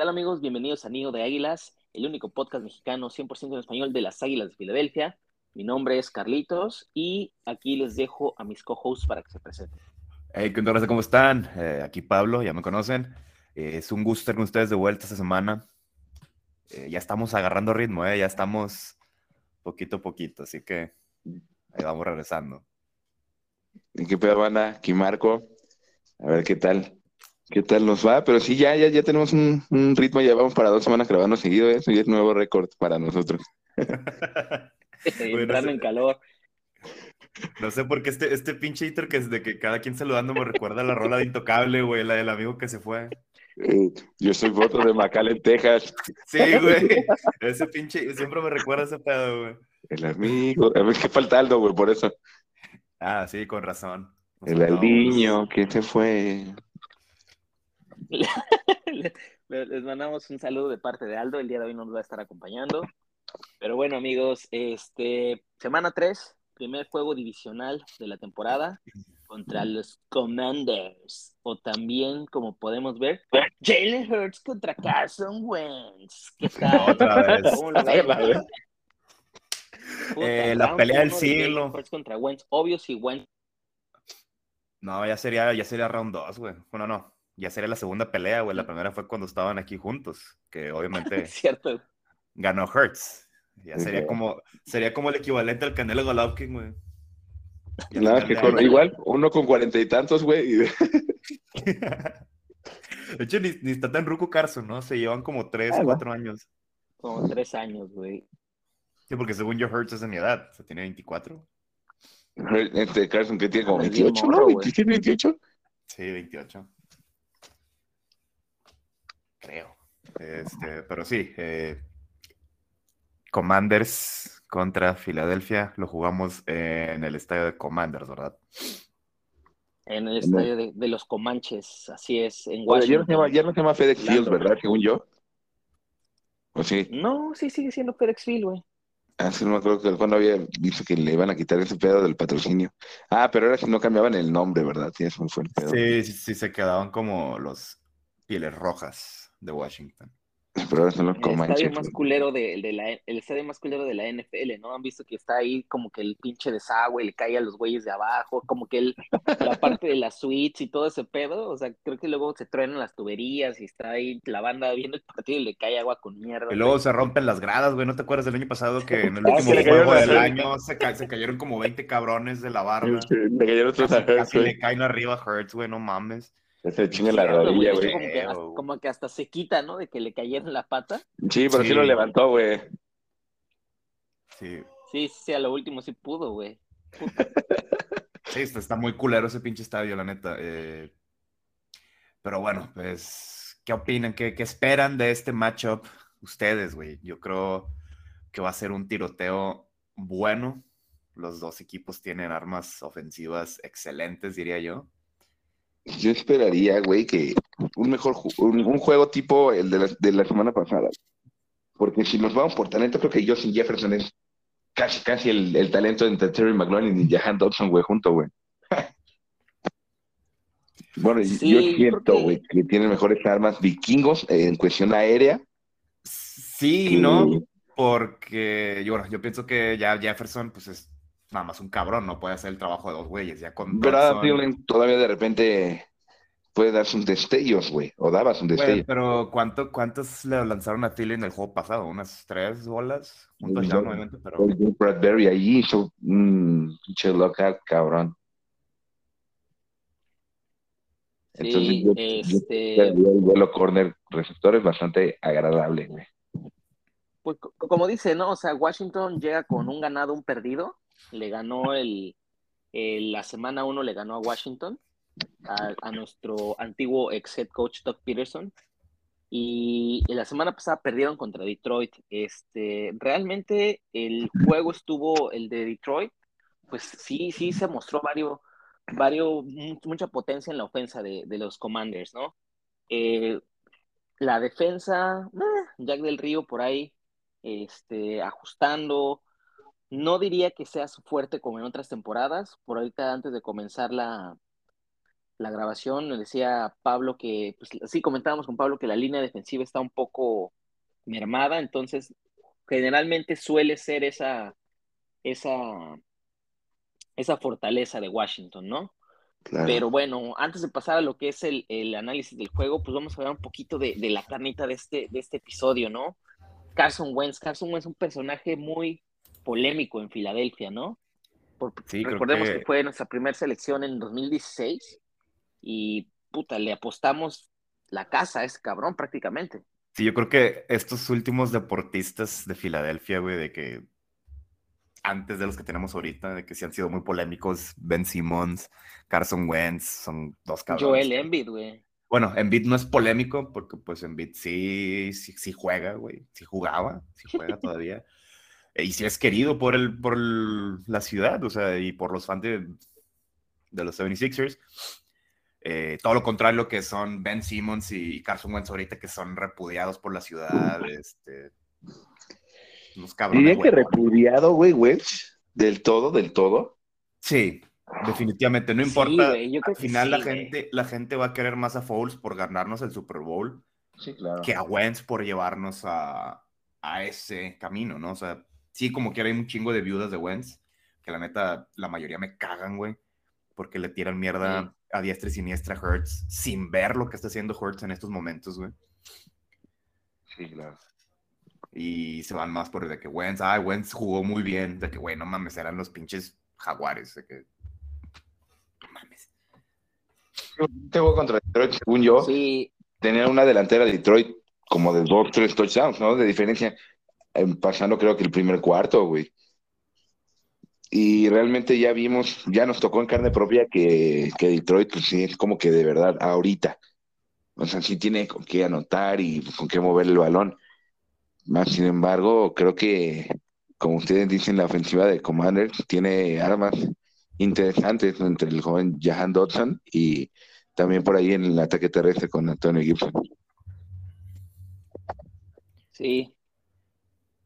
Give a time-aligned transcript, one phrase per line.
[0.00, 0.40] tal amigos?
[0.40, 4.48] Bienvenidos a Nido de Águilas, el único podcast mexicano 100% en español de las Águilas
[4.48, 5.18] de Filadelfia.
[5.52, 9.78] Mi nombre es Carlitos y aquí les dejo a mis co-hosts para que se presenten.
[10.32, 10.86] Hey, ¿qué onda?
[10.86, 11.50] ¿Cómo están?
[11.54, 13.14] Eh, aquí Pablo, ya me conocen.
[13.54, 15.66] Eh, es un gusto estar con ustedes de vuelta esta semana.
[16.70, 18.96] Eh, ya estamos agarrando ritmo, ya estamos
[19.62, 20.94] poquito a poquito, así que
[21.74, 22.64] ahí vamos regresando.
[23.92, 24.70] ¿Y qué pedo, banda?
[24.70, 25.46] Aquí Marco.
[26.20, 26.99] A ver qué tal.
[27.50, 28.22] ¿Qué tal nos va?
[28.24, 31.36] Pero sí, ya, ya, ya tenemos un, un ritmo, ya vamos para dos semanas grabando
[31.36, 33.42] seguido, eso ya es nuevo récord para nosotros.
[35.04, 36.18] Entrando en calor.
[37.60, 40.34] No sé por qué este, este pinche hitter que es de que cada quien saludando
[40.34, 43.08] me recuerda a la rola de Intocable, güey, la del amigo que se fue.
[43.56, 45.94] Eh, yo soy voto de McAllen, Texas.
[46.26, 47.04] Sí, güey.
[47.40, 49.56] Ese pinche, siempre me recuerda a ese pedo, güey.
[49.88, 50.72] El amigo.
[50.74, 52.12] A ver qué falta Aldo, güey, por eso.
[52.98, 54.14] Ah, sí, con razón.
[54.40, 56.46] Nos El Aldiño, ¿quién se fue?
[59.48, 61.38] Les mandamos un saludo de parte de Aldo.
[61.40, 62.82] El día de hoy nos va a estar acompañando.
[63.58, 68.80] Pero bueno, amigos, este semana 3, primer juego divisional de la temporada
[69.26, 71.36] contra los Commanders.
[71.42, 73.22] O también, como podemos ver,
[73.62, 76.32] Jalen Hurts contra Carson Wentz.
[76.38, 76.90] ¿Qué tal?
[76.90, 77.60] Otra vez.
[77.60, 78.44] Puta,
[80.16, 81.66] Eh, la pelea del siglo.
[81.72, 82.44] Hurts contra Wentz.
[82.48, 83.26] Obvio, si Wentz
[84.80, 86.54] No, ya sería, ya sería round 2, güey.
[86.70, 87.14] Bueno, no.
[87.40, 88.54] Ya sería la segunda pelea, güey.
[88.56, 91.80] La primera fue cuando estaban aquí juntos, que obviamente es cierto.
[92.34, 93.28] ganó Hurts.
[93.62, 96.74] Ya sería como, sería como el equivalente al Canelo Golovkin, güey.
[97.92, 100.52] Nada, que con- igual, uno con cuarenta y tantos, güey.
[100.64, 100.68] y-
[103.18, 104.82] De hecho, ni, ni está tan ruco Carson, ¿no?
[104.82, 105.84] Se llevan como 3, Ah, no.
[105.84, 106.48] 4 años.
[106.98, 108.28] Como tres años, güey.
[109.08, 110.48] Sí, porque según yo, Hurts es de mi edad.
[110.50, 111.44] O sea, tiene 24.
[112.74, 114.52] Este Carson, que tiene como Ah, es bien 28, morro, ¿no?
[114.54, 114.70] güey.
[114.72, 115.36] ¿Tiene 28?
[115.86, 116.68] Sí, 28.
[119.40, 119.76] Creo.
[120.18, 121.80] Este, pero sí, eh,
[123.30, 125.72] Commanders contra Filadelfia.
[125.76, 128.36] Lo jugamos en el estadio de Commanders, ¿verdad?
[129.86, 133.06] En el estadio de, de los Comanches, así es, en Oye, ya no Washington.
[133.06, 134.28] se llama, ya no se llama FedEx Field.
[134.28, 134.58] ¿verdad?
[134.60, 135.04] Según yo.
[136.52, 136.88] ¿O sí?
[136.92, 138.64] No, sí sigue siendo FedExville, güey.
[139.18, 141.76] Ah, sí, no me acuerdo que cuando había visto que le iban a quitar ese
[141.76, 142.72] pedo del patrocinio.
[143.10, 144.92] Ah, pero ahora sí no cambiaban el nombre, ¿verdad?
[144.96, 145.70] Sí, eso fue el pedo.
[145.70, 147.82] Sí, sí, sí, se quedaban como los
[148.26, 150.10] pieles rojas de Washington.
[150.68, 153.94] Pero son los El estadio más culero de, de la, el estadio más culero de
[153.94, 154.74] la NFL, ¿no?
[154.74, 157.84] Han visto que está ahí como que el pinche desagüe le cae a los güeyes
[157.84, 158.96] de abajo, como que el,
[159.38, 162.46] la parte de las suites y todo ese pedo, o sea, creo que luego se
[162.46, 166.00] truenan las tuberías y está ahí la banda viendo el partido y le cae agua
[166.00, 166.52] con mierda.
[166.52, 167.86] Y luego se rompen las gradas, güey.
[167.86, 170.78] ¿No te acuerdas del año pasado que en el Ah, último juego del año se,
[170.78, 172.88] ca- se cayeron como 20 cabrones de la barra?
[173.08, 176.34] Le cayeron otros Casi, a Hurts, casi le caen arriba a Hurts, güey, no mames.
[176.62, 177.90] Se chinga la rodilla, güey.
[177.92, 178.54] como, que hasta, Feo, güey.
[178.56, 179.76] como que hasta se quita, ¿no?
[179.78, 181.00] De que le cayera en la pata.
[181.30, 181.74] Sí, pero sí Sí.
[181.74, 182.60] lo levantó, güey.
[184.38, 184.62] Sí,
[184.92, 186.58] Sí, sí, a lo último sí pudo, güey.
[188.26, 190.36] sí, está, está muy culero ese pinche estadio, la neta.
[190.38, 190.92] eh.
[192.22, 194.12] Pero bueno, pues, ¿qué opinan?
[194.14, 195.86] ¿Qué, qué esperan de este matchup
[196.20, 196.98] ustedes, güey?
[197.02, 197.68] Yo creo
[198.32, 200.62] que va a ser un tiroteo bueno.
[201.14, 204.88] Los dos equipos tienen armas ofensivas excelentes, diría yo.
[205.98, 207.34] Yo esperaría, güey, que
[207.76, 210.88] un mejor ju- un, un juego tipo el de la, de la semana pasada.
[211.76, 214.10] Porque si nos vamos por talento, creo que Justin Jefferson es
[214.74, 218.28] casi, casi el, el talento entre Terry McLaurin y Jahan Dodson, güey, junto, güey.
[220.96, 225.40] Bueno, Sí, yo siento, güey, que tienen mejores armas vikingos eh, en cuestión aérea.
[226.04, 227.28] Sí, que- ¿no?
[227.76, 230.90] Porque yo, bueno, yo pienso que ya Jefferson, pues es
[231.30, 233.40] nada más un cabrón, no puede hacer el trabajo de dos güeyes.
[233.40, 235.86] Ya con Pero Dodson- Thielen todavía de repente
[236.52, 238.86] puede dar sus destellos, güey, o daba sus Güey, destellos.
[238.86, 241.86] pero ¿cuánto, ¿cuántos le lanzaron a Thielen el juego pasado?
[241.86, 243.28] ¿Unas tres bolas?
[243.40, 243.90] Un touchdown, no.
[243.90, 244.38] obviamente, pero...
[244.78, 248.16] Bradbury allí hizo un pinche lockout, cabrón.
[251.34, 256.04] Entonces, Sí, yo, este, el vuelo corner receptor es bastante agradable, güey.
[257.22, 258.30] pues co- como dice, ¿no?
[258.32, 260.76] O sea, Washington llega con un ganado, un perdido.
[261.10, 262.14] Le ganó el,
[262.72, 264.78] la semana uno, le ganó a Washington,
[265.44, 268.52] a, nuestro antiguo ex head coach Doug Peterson.
[269.32, 271.94] Y la semana pasada perdieron contra Detroit.
[272.10, 276.12] Este, realmente el juego estuvo, el de Detroit,
[276.68, 278.40] pues sí, sí se mostró varios,
[278.92, 282.36] varios, mu- mucha potencia en la ofensa de, de los Commanders, ¿no?
[282.88, 283.38] Eh,
[284.18, 286.92] la defensa, eh, Jack del Río por ahí,
[287.42, 289.22] este, ajustando.
[289.90, 292.56] No diría que sea fuerte como en otras temporadas.
[292.64, 294.36] Por ahorita, antes de comenzar la,
[295.40, 299.64] la grabación, le decía Pablo que, pues sí, comentábamos con Pablo que la línea defensiva
[299.64, 300.52] está un poco
[301.06, 302.14] mermada, entonces
[302.68, 304.54] generalmente suele ser esa,
[305.24, 305.96] esa,
[307.16, 308.94] esa fortaleza de Washington, ¿no?
[309.42, 312.94] Pero bueno, antes de pasar a lo que es el, el, análisis del juego, pues
[312.94, 316.18] vamos a hablar un poquito de, de, la carnita de este, de este episodio, ¿no?
[316.74, 317.38] Carson Wentz.
[317.38, 319.02] Carson Wentz es un personaje muy
[319.50, 320.96] polémico en Filadelfia, ¿no?
[321.92, 322.62] recordemos que...
[322.64, 325.00] fue nuestra primera selección en 2016
[325.60, 327.50] y puta, le apostamos
[327.88, 329.64] la casa a ese cabrón prácticamente.
[329.92, 333.82] Sí, yo creo que estos últimos deportistas de Filadelfia, güey, de que
[335.02, 338.70] antes de los que tenemos ahorita, de que sí han sido muy polémicos, Ben Simmons,
[339.08, 341.06] Carson Wentz, son dos cabrones.
[341.06, 341.84] Joel Embiid, güey.
[342.08, 347.02] Bueno, Embiid no es polémico porque pues Embiid sí, sí, sí juega, güey, sí jugaba,
[347.16, 348.04] sí juega todavía.
[348.74, 352.42] Y sí es querido por, el, por la ciudad, o sea, y por los fans
[352.42, 352.66] de,
[353.70, 354.58] de los 76ers.
[355.62, 359.98] Eh, todo lo contrario que son Ben Simmons y Carson Wentz ahorita, que son repudiados
[359.98, 360.80] por la ciudad.
[360.88, 361.52] Este,
[362.96, 363.56] unos cabrones.
[363.56, 366.78] Diría que repudiado, güey, Wentz, del todo, del todo.
[367.18, 367.60] Sí,
[368.06, 368.74] definitivamente.
[368.74, 369.32] No importa.
[369.32, 372.90] al final la, gente, la gente va a querer más a Foles por ganarnos el
[372.90, 373.62] Super Bowl
[374.44, 376.42] que a Wentz por llevarnos a,
[376.80, 378.12] a ese camino, ¿no?
[378.12, 380.60] O sea, sí, como que hay un chingo de viudas de Wentz,
[381.02, 382.96] que la neta, la mayoría me cagan, güey,
[383.54, 387.56] porque le tiran mierda a diestra y siniestra Hurts sin ver lo que está haciendo
[387.58, 388.72] Hurts en estos momentos, güey.
[390.36, 390.78] Sí, claro.
[391.72, 394.98] Y se van más por de que Wentz, ah, Wentz jugó muy bien, de que,
[394.98, 397.46] güey, no mames, eran los pinches jaguares, de que.
[398.82, 399.30] No mames.
[400.90, 402.22] Tengo contra Detroit, según yo.
[402.22, 402.72] Sí.
[402.98, 404.36] Tenía una delantera de Detroit
[404.68, 406.16] como de dos, tres touchdowns, ¿no?
[406.16, 406.76] De diferencia.
[407.60, 409.32] Pasando creo que el primer cuarto, güey
[410.90, 415.36] y realmente ya vimos, ya nos tocó en carne propia que, que Detroit, pues es
[415.36, 416.78] como que de verdad, ahorita.
[417.54, 420.56] O sea, sí tiene con qué anotar y con qué mover el balón.
[421.46, 423.28] Más sin embargo, creo que,
[423.78, 426.74] como ustedes dicen, la ofensiva de Commanders tiene armas
[427.38, 430.30] interesantes entre el joven Jahan Dodson y
[430.74, 433.12] también por ahí en el ataque terrestre con Antonio Gibson.
[435.92, 436.34] Sí,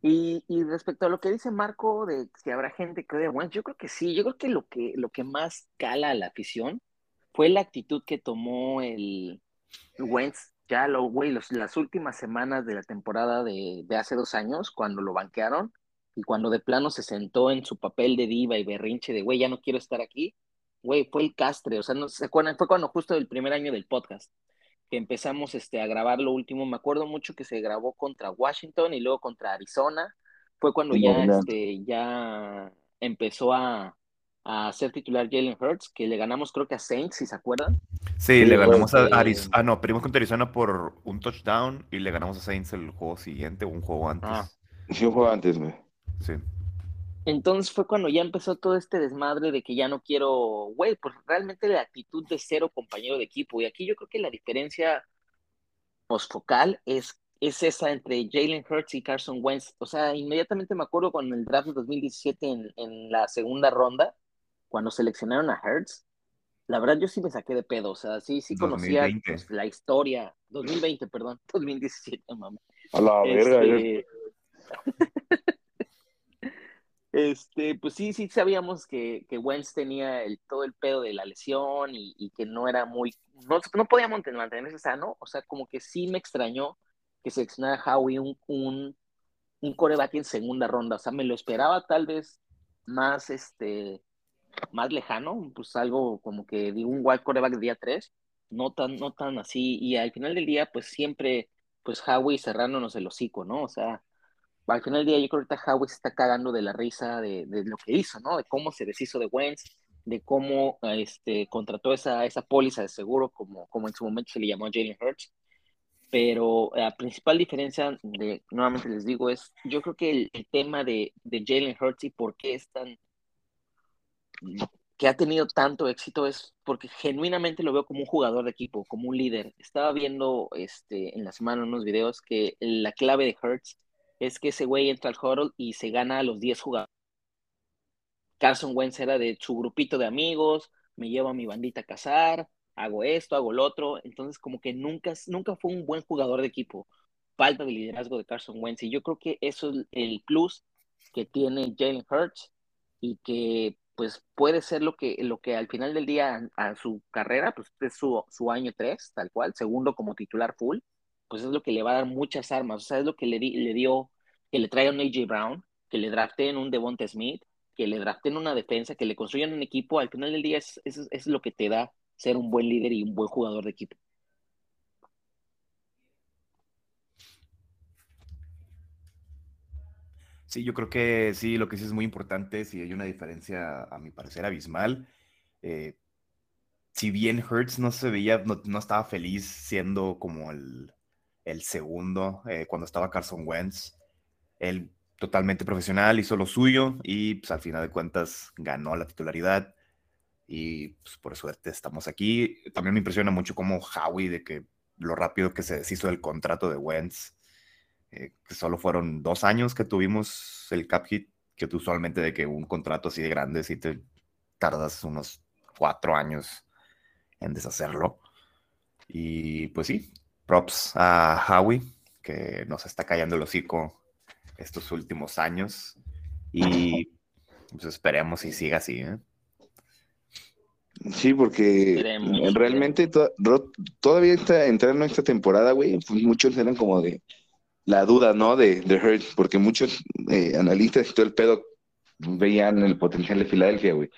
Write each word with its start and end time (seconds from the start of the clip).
y, 0.07 0.45
y, 0.49 0.65
respecto 0.65 1.07
a 1.07 1.09
lo 1.09 1.19
que 1.19 1.31
dice 1.31 1.51
Marco 1.51 2.05
de 2.05 2.29
si 2.43 2.51
habrá 2.51 2.71
gente 2.71 3.07
que 3.07 3.25
a 3.25 3.31
Wentz, 3.31 3.55
yo 3.55 3.63
creo 3.63 3.77
que 3.77 3.89
sí, 3.89 4.15
yo 4.15 4.23
creo 4.23 4.37
que 4.37 4.49
lo 4.49 4.67
que, 4.67 4.93
lo 4.97 5.09
que 5.09 5.25
más 5.25 5.67
cala 5.79 6.11
a 6.11 6.15
la 6.15 6.27
afición 6.27 6.83
fue 7.33 7.49
la 7.49 7.61
actitud 7.61 8.03
que 8.05 8.19
tomó 8.19 8.83
el 8.83 9.41
Wentz 9.99 10.53
ya 10.69 10.89
lo, 10.89 11.05
güey, 11.05 11.33
las 11.33 11.77
últimas 11.79 12.19
semanas 12.19 12.67
de 12.67 12.75
la 12.75 12.83
temporada 12.83 13.43
de, 13.45 13.83
de, 13.87 13.97
hace 13.97 14.15
dos 14.15 14.35
años, 14.35 14.71
cuando 14.71 15.01
lo 15.01 15.15
banquearon 15.15 15.73
y 16.15 16.23
cuando 16.23 16.51
de 16.51 16.61
plano 16.61 16.91
se 16.91 17.03
sentó 17.03 17.51
en 17.51 17.65
su 17.65 17.79
papel 17.79 18.17
de 18.17 18.27
diva 18.27 18.59
y 18.59 18.65
berrinche 18.65 19.15
de, 19.15 19.23
güey, 19.23 19.39
ya 19.39 19.49
no 19.49 19.61
quiero 19.61 19.79
estar 19.79 20.03
aquí, 20.03 20.35
güey, 20.83 21.09
fue 21.11 21.23
el 21.23 21.35
castre, 21.35 21.79
o 21.79 21.83
sea, 21.83 21.95
no 21.95 22.09
se 22.11 22.29
fue 22.29 22.69
cuando 22.69 22.89
justo 22.89 23.15
el 23.15 23.27
primer 23.27 23.55
año 23.55 23.73
del 23.73 23.87
podcast 23.87 24.31
que 24.95 24.99
empezamos 24.99 25.57
este, 25.57 25.81
a 25.81 25.89
grabar 25.89 26.21
lo 26.21 26.31
último, 26.31 26.65
me 26.67 26.77
acuerdo 26.77 27.05
mucho 27.05 27.35
que 27.35 27.43
se 27.43 27.61
grabó 27.61 27.95
contra 27.95 28.31
Washington 28.31 28.95
y 28.95 29.01
luego 29.01 29.19
contra 29.19 29.53
Arizona, 29.53 30.15
fue 30.61 30.73
cuando 30.73 30.95
ya, 30.95 31.25
este, 31.25 31.83
ya 31.83 32.73
empezó 33.01 33.53
a, 33.53 33.97
a 34.45 34.73
ser 34.73 34.93
titular 34.93 35.29
Jalen 35.29 35.57
Hurts, 35.59 35.91
que 35.93 36.07
le 36.07 36.17
ganamos 36.17 36.53
creo 36.53 36.69
que 36.69 36.77
a 36.77 36.79
Saints, 36.79 37.17
si 37.17 37.27
se 37.27 37.35
acuerdan. 37.35 37.81
Sí, 38.19 38.45
le 38.45 38.57
ganamos 38.57 38.95
a 38.95 39.07
Arizona, 39.07 39.51
ah 39.59 39.65
no, 39.65 39.81
perdimos 39.81 40.01
contra 40.01 40.21
Arizona 40.21 40.53
por 40.53 40.95
un 41.03 41.19
touchdown 41.19 41.85
y 41.91 41.99
le 41.99 42.13
ganamos 42.13 42.39
a 42.39 42.41
Saints 42.41 42.73
el 42.73 42.91
juego 42.91 43.17
siguiente, 43.17 43.65
un 43.65 43.81
juego 43.81 44.09
antes. 44.09 44.31
Ah. 44.31 44.49
Sí, 44.91 45.07
un 45.07 45.13
juego 45.13 45.29
antes, 45.29 45.59
güey. 45.59 45.75
Sí. 46.21 46.35
Entonces 47.27 47.73
fue 47.73 47.87
cuando 47.87 48.09
ya 48.09 48.21
empezó 48.21 48.57
todo 48.57 48.77
este 48.77 48.99
desmadre 48.99 49.51
de 49.51 49.63
que 49.63 49.75
ya 49.75 49.89
no 49.89 50.03
quiero, 50.03 50.31
güey, 50.77 50.97
pues 50.97 51.15
realmente 51.27 51.69
la 51.69 51.81
actitud 51.81 52.27
de 52.29 52.39
cero 52.39 52.71
compañero 52.75 53.17
de 53.17 53.25
equipo. 53.25 53.61
Y 53.61 53.65
aquí 53.65 53.87
yo 53.87 53.95
creo 53.97 54.09
que 54.09 54.19
la 54.19 54.31
diferencia 54.31 55.03
postfocal 56.07 56.81
es, 56.85 57.19
es 57.41 57.63
esa 57.63 57.91
entre 57.93 58.29
Jalen 58.31 58.65
Hurts 58.69 58.95
y 58.95 59.03
Carson 59.03 59.39
Wentz. 59.41 59.75
O 59.79 59.87
sea, 59.87 60.15
inmediatamente 60.15 60.75
me 60.75 60.85
acuerdo 60.85 61.13
con 61.13 61.33
el 61.33 61.45
draft 61.45 61.69
de 61.69 61.75
2017 61.75 62.47
en, 62.47 62.73
en 62.77 63.11
la 63.11 63.27
segunda 63.29 63.71
ronda, 63.71 64.15
cuando 64.69 64.91
seleccionaron 64.91 65.49
a 65.51 65.61
Hurts. 65.65 66.05
La 66.67 66.79
verdad, 66.79 66.99
yo 66.99 67.09
sí 67.09 67.21
me 67.21 67.31
saqué 67.31 67.55
de 67.55 67.63
pedo. 67.63 67.91
O 67.91 67.97
sea, 67.97 68.21
sí, 68.21 68.41
sí 68.41 68.57
conocía 68.57 69.09
pues, 69.25 69.49
la 69.51 69.67
historia. 69.67 70.35
2020, 70.49 71.07
perdón. 71.09 71.41
2017, 71.53 72.23
mamá. 72.35 72.59
A 72.93 73.01
la 73.01 73.23
verga. 73.23 73.63
Este, 73.65 74.07
Este, 77.15 77.77
pues 77.77 77.95
sí, 77.95 78.13
sí 78.13 78.29
sabíamos 78.29 78.89
que, 78.89 79.25
que 79.29 79.39
Wentz 79.39 79.73
tenía 79.73 80.25
el, 80.25 80.41
todo 80.49 80.65
el 80.65 80.73
pedo 80.75 81.01
de 81.01 81.13
la 81.13 81.25
lesión 81.25 81.91
y, 81.93 82.33
que 82.37 82.45
no 82.45 82.67
era 82.67 82.87
muy, 82.87 83.15
no, 83.49 83.61
no 83.73 83.85
podía 83.85 84.09
mantenerse 84.09 84.81
sano, 84.81 85.17
o 85.21 85.27
sea, 85.27 85.43
como 85.43 85.69
que 85.69 85.79
sí 85.79 86.09
me 86.09 86.19
extrañó 86.19 86.77
que 87.23 87.31
seleccionara 87.31 87.81
Howie 87.85 88.19
un, 88.19 88.37
un, 88.49 88.97
un 89.61 89.75
coreback 89.77 90.15
en 90.15 90.25
segunda 90.25 90.67
ronda, 90.67 90.97
o 90.97 90.99
sea, 90.99 91.13
me 91.13 91.23
lo 91.23 91.37
esperaba 91.37 91.87
tal 91.87 92.07
vez 92.07 92.41
más, 92.85 93.31
este, 93.31 94.03
más 94.73 94.93
lejano, 94.93 95.53
pues 95.55 95.77
algo 95.77 96.19
como 96.21 96.47
que 96.47 96.73
digo 96.73 96.91
un 96.91 97.03
wild 97.05 97.23
coreback 97.23 97.59
día 97.59 97.77
3, 97.77 98.13
no 98.51 98.73
tan, 98.73 98.97
no 98.97 99.13
tan 99.13 99.39
así, 99.39 99.79
y 99.81 99.97
al 99.97 100.11
final 100.11 100.35
del 100.35 100.47
día, 100.47 100.69
pues 100.73 100.87
siempre, 100.87 101.49
pues 101.85 102.03
Howie 102.09 102.39
cerrándonos 102.39 102.97
el 102.97 103.07
hocico, 103.07 103.45
¿no? 103.45 103.63
O 103.63 103.69
sea, 103.69 104.03
al 104.67 104.83
final 104.83 105.01
del 105.01 105.07
día 105.07 105.19
yo 105.19 105.29
creo 105.29 105.47
que 105.47 105.55
ahorita 105.55 105.73
Howie 105.73 105.89
se 105.89 105.97
está 105.97 106.15
cagando 106.15 106.53
de 106.53 106.63
la 106.63 106.73
risa 106.73 107.21
de, 107.21 107.47
lo 107.49 107.77
que 107.77 107.93
hizo, 107.93 108.21
¿no? 108.21 108.37
De 108.37 108.45
cómo 108.45 108.73
se 108.73 108.85
deshizo 108.85 109.19
de 109.19 109.29
Wentz, 109.31 109.65
de 110.05 110.21
cómo 110.23 110.79
este, 110.83 111.47
contrató 111.49 111.93
esa, 111.93 112.25
esa 112.25 112.43
póliza 112.43 112.83
de 112.83 112.89
seguro, 112.89 113.31
como, 113.31 113.67
como 113.69 113.89
en 113.89 113.95
su 113.95 114.05
momento 114.05 114.33
se 114.33 114.41
le 114.41 114.49
llamó 114.49 114.67
a 114.67 114.71
Jalen 114.73 114.97
Hurts. 115.01 115.33
Pero 116.11 116.71
la 116.75 116.95
principal 116.97 117.39
diferencia, 117.39 117.99
de, 118.03 118.43
nuevamente 118.51 118.89
les 118.89 119.05
digo, 119.05 119.31
es 119.31 119.53
yo 119.65 119.83
creo 119.83 119.97
que 119.97 120.31
el, 120.33 120.47
tema 120.51 120.85
de, 120.85 121.13
de 121.25 121.45
Jalen 121.47 121.77
Hurts 121.81 122.05
y 122.05 122.11
por 122.11 122.37
qué 122.37 122.55
es 122.55 122.69
tan 122.69 122.99
que 124.97 125.09
ha 125.09 125.17
tenido 125.17 125.47
tanto 125.47 125.89
éxito 125.89 126.27
es 126.27 126.55
porque 126.65 126.89
genuinamente 126.89 127.63
lo 127.63 127.73
veo 127.73 127.85
como 127.85 128.01
un 128.01 128.07
jugador 128.07 128.45
de 128.45 128.51
equipo, 128.51 128.85
como 128.85 129.09
un 129.09 129.17
líder. 129.17 129.55
Estaba 129.59 129.93
viendo 129.93 130.49
este, 130.55 131.17
en 131.17 131.25
la 131.25 131.33
semana 131.33 131.65
unos 131.65 131.85
videos 131.85 132.21
que 132.21 132.57
la 132.61 132.93
clave 132.93 133.25
de 133.25 133.37
Hurts 133.43 133.77
es 134.19 134.39
que 134.39 134.49
ese 134.49 134.65
güey 134.65 134.91
entra 134.91 135.11
al 135.11 135.17
huddle 135.21 135.51
y 135.57 135.75
se 135.75 135.91
gana 135.91 136.19
a 136.19 136.23
los 136.23 136.41
10 136.41 136.61
jugadores. 136.61 136.95
Carson 138.39 138.73
Wentz 138.75 139.01
era 139.01 139.19
de 139.19 139.37
su 139.41 139.57
grupito 139.57 139.99
de 139.99 140.07
amigos, 140.07 140.71
me 140.97 141.09
llevo 141.09 141.31
a 141.31 141.35
mi 141.35 141.47
bandita 141.47 141.81
a 141.81 141.85
cazar, 141.85 142.49
hago 142.75 143.05
esto, 143.05 143.37
hago 143.37 143.53
lo 143.53 143.65
otro, 143.65 143.99
entonces 144.05 144.39
como 144.39 144.61
que 144.61 144.75
nunca, 144.75 145.13
nunca 145.29 145.57
fue 145.57 145.73
un 145.73 145.87
buen 145.87 146.03
jugador 146.03 146.41
de 146.41 146.49
equipo. 146.49 146.87
Falta 147.37 147.65
de 147.65 147.73
liderazgo 147.73 148.19
de 148.19 148.25
Carson 148.25 148.57
Wentz 148.63 148.83
y 148.83 148.91
yo 148.91 149.03
creo 149.03 149.19
que 149.19 149.39
eso 149.41 149.71
es 149.71 149.87
el 149.93 150.23
plus 150.27 150.65
que 151.13 151.25
tiene 151.27 151.75
Jalen 151.79 152.05
Hurts 152.09 152.53
y 153.01 153.17
que 153.25 153.79
pues 153.95 154.25
puede 154.35 154.61
ser 154.63 154.83
lo 154.83 154.97
que, 154.97 155.17
lo 155.21 155.39
que 155.41 155.57
al 155.57 155.69
final 155.69 155.95
del 155.95 156.07
día 156.07 156.49
a, 156.57 156.75
su 156.75 157.03
carrera, 157.11 157.53
pues 157.53 157.73
es 157.81 157.97
su, 157.97 158.25
su 158.29 158.51
año 158.51 158.73
tres, 158.77 159.13
tal 159.15 159.31
cual, 159.31 159.55
segundo 159.55 159.95
como 159.95 160.15
titular 160.15 160.55
full, 160.59 160.79
pues 161.35 161.43
es 161.43 161.51
lo 161.51 161.65
que 161.65 161.73
le 161.73 161.83
va 161.83 161.91
a 161.91 161.95
dar 161.95 162.07
muchas 162.07 162.53
armas, 162.53 162.85
o 162.85 162.87
sea, 162.87 163.01
es 163.01 163.05
lo 163.05 163.17
que 163.17 163.27
le, 163.27 163.41
le 163.41 163.75
dio, 163.75 164.09
que 164.53 164.61
le 164.61 164.69
traigan 164.69 164.95
un 164.95 165.01
AJ 165.01 165.27
Brown, 165.27 165.65
que 165.91 165.99
le 165.99 166.09
draften 166.09 166.57
un 166.57 166.71
Devonta 166.71 167.09
Smith, 167.09 167.43
que 167.75 167.89
le 167.89 167.99
draften 167.99 168.37
una 168.37 168.55
defensa, 168.55 168.95
que 168.95 169.05
le 169.05 169.17
construyan 169.17 169.53
un 169.53 169.61
equipo, 169.61 169.99
al 169.99 170.11
final 170.11 170.31
del 170.31 170.43
día 170.43 170.59
es, 170.59 170.81
es, 170.85 171.27
lo 171.27 171.41
que 171.41 171.51
te 171.51 171.69
da 171.69 171.91
ser 172.15 172.37
un 172.37 172.53
buen 172.53 172.69
líder 172.69 172.93
y 172.93 173.03
un 173.03 173.17
buen 173.17 173.27
jugador 173.27 173.65
de 173.65 173.71
equipo. 173.71 173.97
Sí, 180.47 180.63
yo 180.63 180.73
creo 180.73 180.89
que 180.89 181.35
sí, 181.35 181.57
lo 181.57 181.69
que 181.69 181.77
sí 181.77 181.85
es 181.85 181.93
muy 181.93 182.05
importante, 182.05 182.65
si 182.65 182.81
hay 182.81 182.93
una 182.93 183.07
diferencia, 183.07 183.83
a 183.91 183.99
mi 183.99 184.13
parecer, 184.13 184.45
abismal. 184.45 185.09
Eh, 185.63 185.97
si 186.93 187.11
bien 187.11 187.41
Hertz 187.41 187.81
no 187.81 187.91
se 187.91 188.09
veía, 188.09 188.45
no, 188.47 188.79
estaba 188.79 189.03
feliz 189.03 189.45
siendo 189.45 190.21
como 190.21 190.53
el, 190.53 190.93
segundo 191.63 192.43
eh, 192.49 192.67
cuando 192.67 192.87
estaba 192.87 193.11
Carson 193.11 193.43
Wentz, 193.47 193.97
él 194.59 194.91
totalmente 195.19 195.65
profesional, 195.65 196.19
hizo 196.19 196.37
lo 196.37 196.47
suyo 196.47 196.97
y 197.03 197.37
pues 197.37 197.51
al 197.51 197.61
final 197.61 197.83
de 197.83 197.91
cuentas 197.91 198.53
ganó 198.57 198.97
la 198.97 199.07
titularidad 199.07 199.75
y 200.47 200.89
pues, 200.89 201.17
por 201.19 201.37
suerte 201.37 201.71
estamos 201.71 202.09
aquí. 202.09 202.63
También 202.73 202.95
me 202.95 203.01
impresiona 203.01 203.31
mucho 203.31 203.55
como 203.55 203.79
Howie 203.79 204.31
de 204.31 204.45
que 204.45 204.65
lo 204.97 205.15
rápido 205.15 205.53
que 205.55 205.63
se 205.63 205.79
deshizo 205.79 206.09
del 206.09 206.21
contrato 206.21 206.71
de 206.71 206.77
Wentz 206.77 207.35
eh, 208.17 208.33
que 208.47 208.55
solo 208.55 208.79
fueron 208.79 209.25
dos 209.25 209.43
años 209.43 209.75
que 209.75 209.85
tuvimos 209.85 210.69
el 210.71 210.87
cap 210.87 211.07
hit, 211.07 211.31
que 211.57 211.67
usualmente 211.67 212.21
de 212.21 212.33
que 212.33 212.47
un 212.47 212.65
contrato 212.65 213.09
así 213.09 213.21
de 213.21 213.29
grande 213.29 213.65
si 213.65 213.77
te 213.77 214.05
tardas 214.59 215.03
unos 215.03 215.43
cuatro 215.77 216.15
años 216.15 216.65
en 217.41 217.55
deshacerlo. 217.55 218.21
Y 219.09 219.69
pues 219.69 219.89
sí, 219.89 220.13
props 220.47 220.93
a 220.95 221.45
Howie, 221.49 221.83
que 222.23 222.65
nos 222.67 222.87
está 222.87 223.05
callando 223.05 223.37
el 223.37 223.43
hocico 223.43 224.01
estos 224.57 224.91
últimos 224.93 225.39
años. 225.39 225.97
Y 226.53 227.11
pues 227.71 227.85
esperemos 227.85 228.45
y 228.45 228.53
siga 228.53 228.77
así. 228.79 229.01
¿eh? 229.01 229.19
Sí, 231.13 231.35
porque 231.35 232.03
realmente 232.55 233.11
todavía 234.01 234.35
está 234.35 234.67
entrando 234.67 235.05
esta 235.05 235.23
temporada, 235.23 235.73
güey, 235.73 235.99
pues 236.07 236.23
muchos 236.23 236.57
eran 236.57 236.77
como 236.77 237.03
de, 237.03 237.21
la 237.85 238.05
duda, 238.05 238.33
¿no? 238.33 238.57
De, 238.57 238.81
de 238.81 238.97
Hurts, 238.97 239.35
porque 239.35 239.59
muchos 239.59 240.03
eh, 240.31 240.57
analistas 240.59 241.11
y 241.11 241.15
todo 241.15 241.27
el 241.27 241.35
pedo 241.35 241.63
veían 242.19 242.79
el 242.79 242.99
potencial 242.99 243.39
de 243.39 243.45
Filadelfia, 243.45 243.95
güey. 243.95 244.11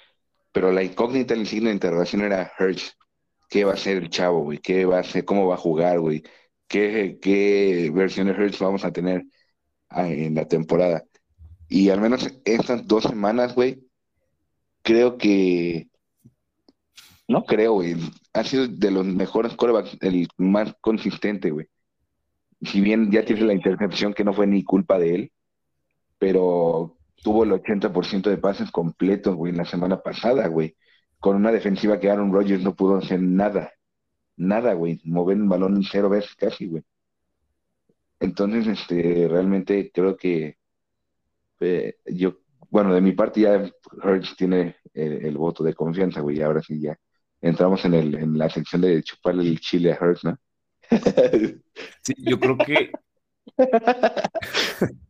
Pero 0.52 0.72
la 0.72 0.82
incógnita, 0.82 1.34
el 1.34 1.46
signo 1.46 1.68
de 1.68 1.74
interrogación 1.74 2.22
era 2.22 2.52
Hurts. 2.58 2.96
¿Qué 3.48 3.64
va 3.64 3.74
a 3.74 3.76
ser 3.76 3.98
el 3.98 4.10
chavo, 4.10 4.42
güey? 4.42 4.58
¿Qué 4.58 4.84
va 4.84 4.98
a 4.98 5.00
hacer? 5.00 5.24
¿Cómo 5.24 5.46
va 5.46 5.54
a 5.54 5.58
jugar, 5.58 6.00
güey? 6.00 6.22
¿Qué, 6.68 7.18
qué 7.20 7.90
versión 7.94 8.26
de 8.26 8.32
Hurts 8.32 8.58
vamos 8.58 8.84
a 8.84 8.92
tener 8.92 9.24
ah, 9.88 10.08
en 10.08 10.34
la 10.34 10.46
temporada? 10.48 11.04
Y 11.68 11.90
al 11.90 12.00
menos 12.00 12.28
estas 12.44 12.86
dos 12.86 13.04
semanas, 13.04 13.54
güey, 13.54 13.88
creo 14.82 15.18
que 15.18 15.88
no 17.28 17.44
creo, 17.44 17.74
güey. 17.74 17.96
Ha 18.32 18.44
sido 18.44 18.68
de 18.68 18.90
los 18.90 19.04
mejores 19.06 19.54
corebacks, 19.56 19.96
el 20.00 20.28
más 20.38 20.74
consistente, 20.80 21.50
güey 21.50 21.68
si 22.62 22.80
bien 22.80 23.10
ya 23.10 23.24
tiene 23.24 23.42
la 23.42 23.54
intercepción 23.54 24.14
que 24.14 24.24
no 24.24 24.32
fue 24.32 24.46
ni 24.46 24.64
culpa 24.64 24.98
de 24.98 25.14
él, 25.14 25.32
pero 26.18 26.96
tuvo 27.22 27.44
el 27.44 27.52
80% 27.52 28.30
de 28.30 28.38
pases 28.38 28.70
completos, 28.70 29.34
güey, 29.34 29.52
la 29.52 29.64
semana 29.64 30.00
pasada, 30.00 30.46
güey. 30.48 30.76
Con 31.26 31.34
una 31.34 31.50
defensiva 31.50 31.98
que 31.98 32.08
Aaron 32.08 32.32
Rodgers 32.32 32.62
no 32.62 32.76
pudo 32.76 32.98
hacer 32.98 33.20
nada. 33.20 33.72
Nada, 34.36 34.74
güey. 34.74 35.00
Mover 35.02 35.36
un 35.36 35.48
balón 35.48 35.82
cero 35.82 36.08
veces 36.08 36.36
casi, 36.36 36.66
güey. 36.66 36.84
Entonces, 38.20 38.68
este, 38.68 39.26
realmente 39.28 39.90
creo 39.92 40.16
que 40.16 40.56
eh, 41.58 41.96
yo, 42.06 42.38
bueno, 42.70 42.94
de 42.94 43.00
mi 43.00 43.10
parte 43.10 43.40
ya 43.40 43.68
Hurts 44.04 44.36
tiene 44.36 44.76
el, 44.94 45.36
voto 45.36 45.64
de 45.64 45.74
confianza, 45.74 46.20
güey. 46.20 46.40
Ahora 46.42 46.62
sí 46.62 46.80
ya 46.80 46.96
entramos 47.40 47.84
en, 47.86 47.94
el, 47.94 48.14
en 48.14 48.38
la 48.38 48.48
sección 48.48 48.82
de 48.82 49.02
chuparle 49.02 49.48
el 49.48 49.58
chile 49.58 49.94
a 49.94 49.98
Hurts, 50.00 50.22
¿no? 50.22 50.38
Sí, 52.04 52.14
yo 52.18 52.38
creo 52.38 52.56
que. 52.56 52.92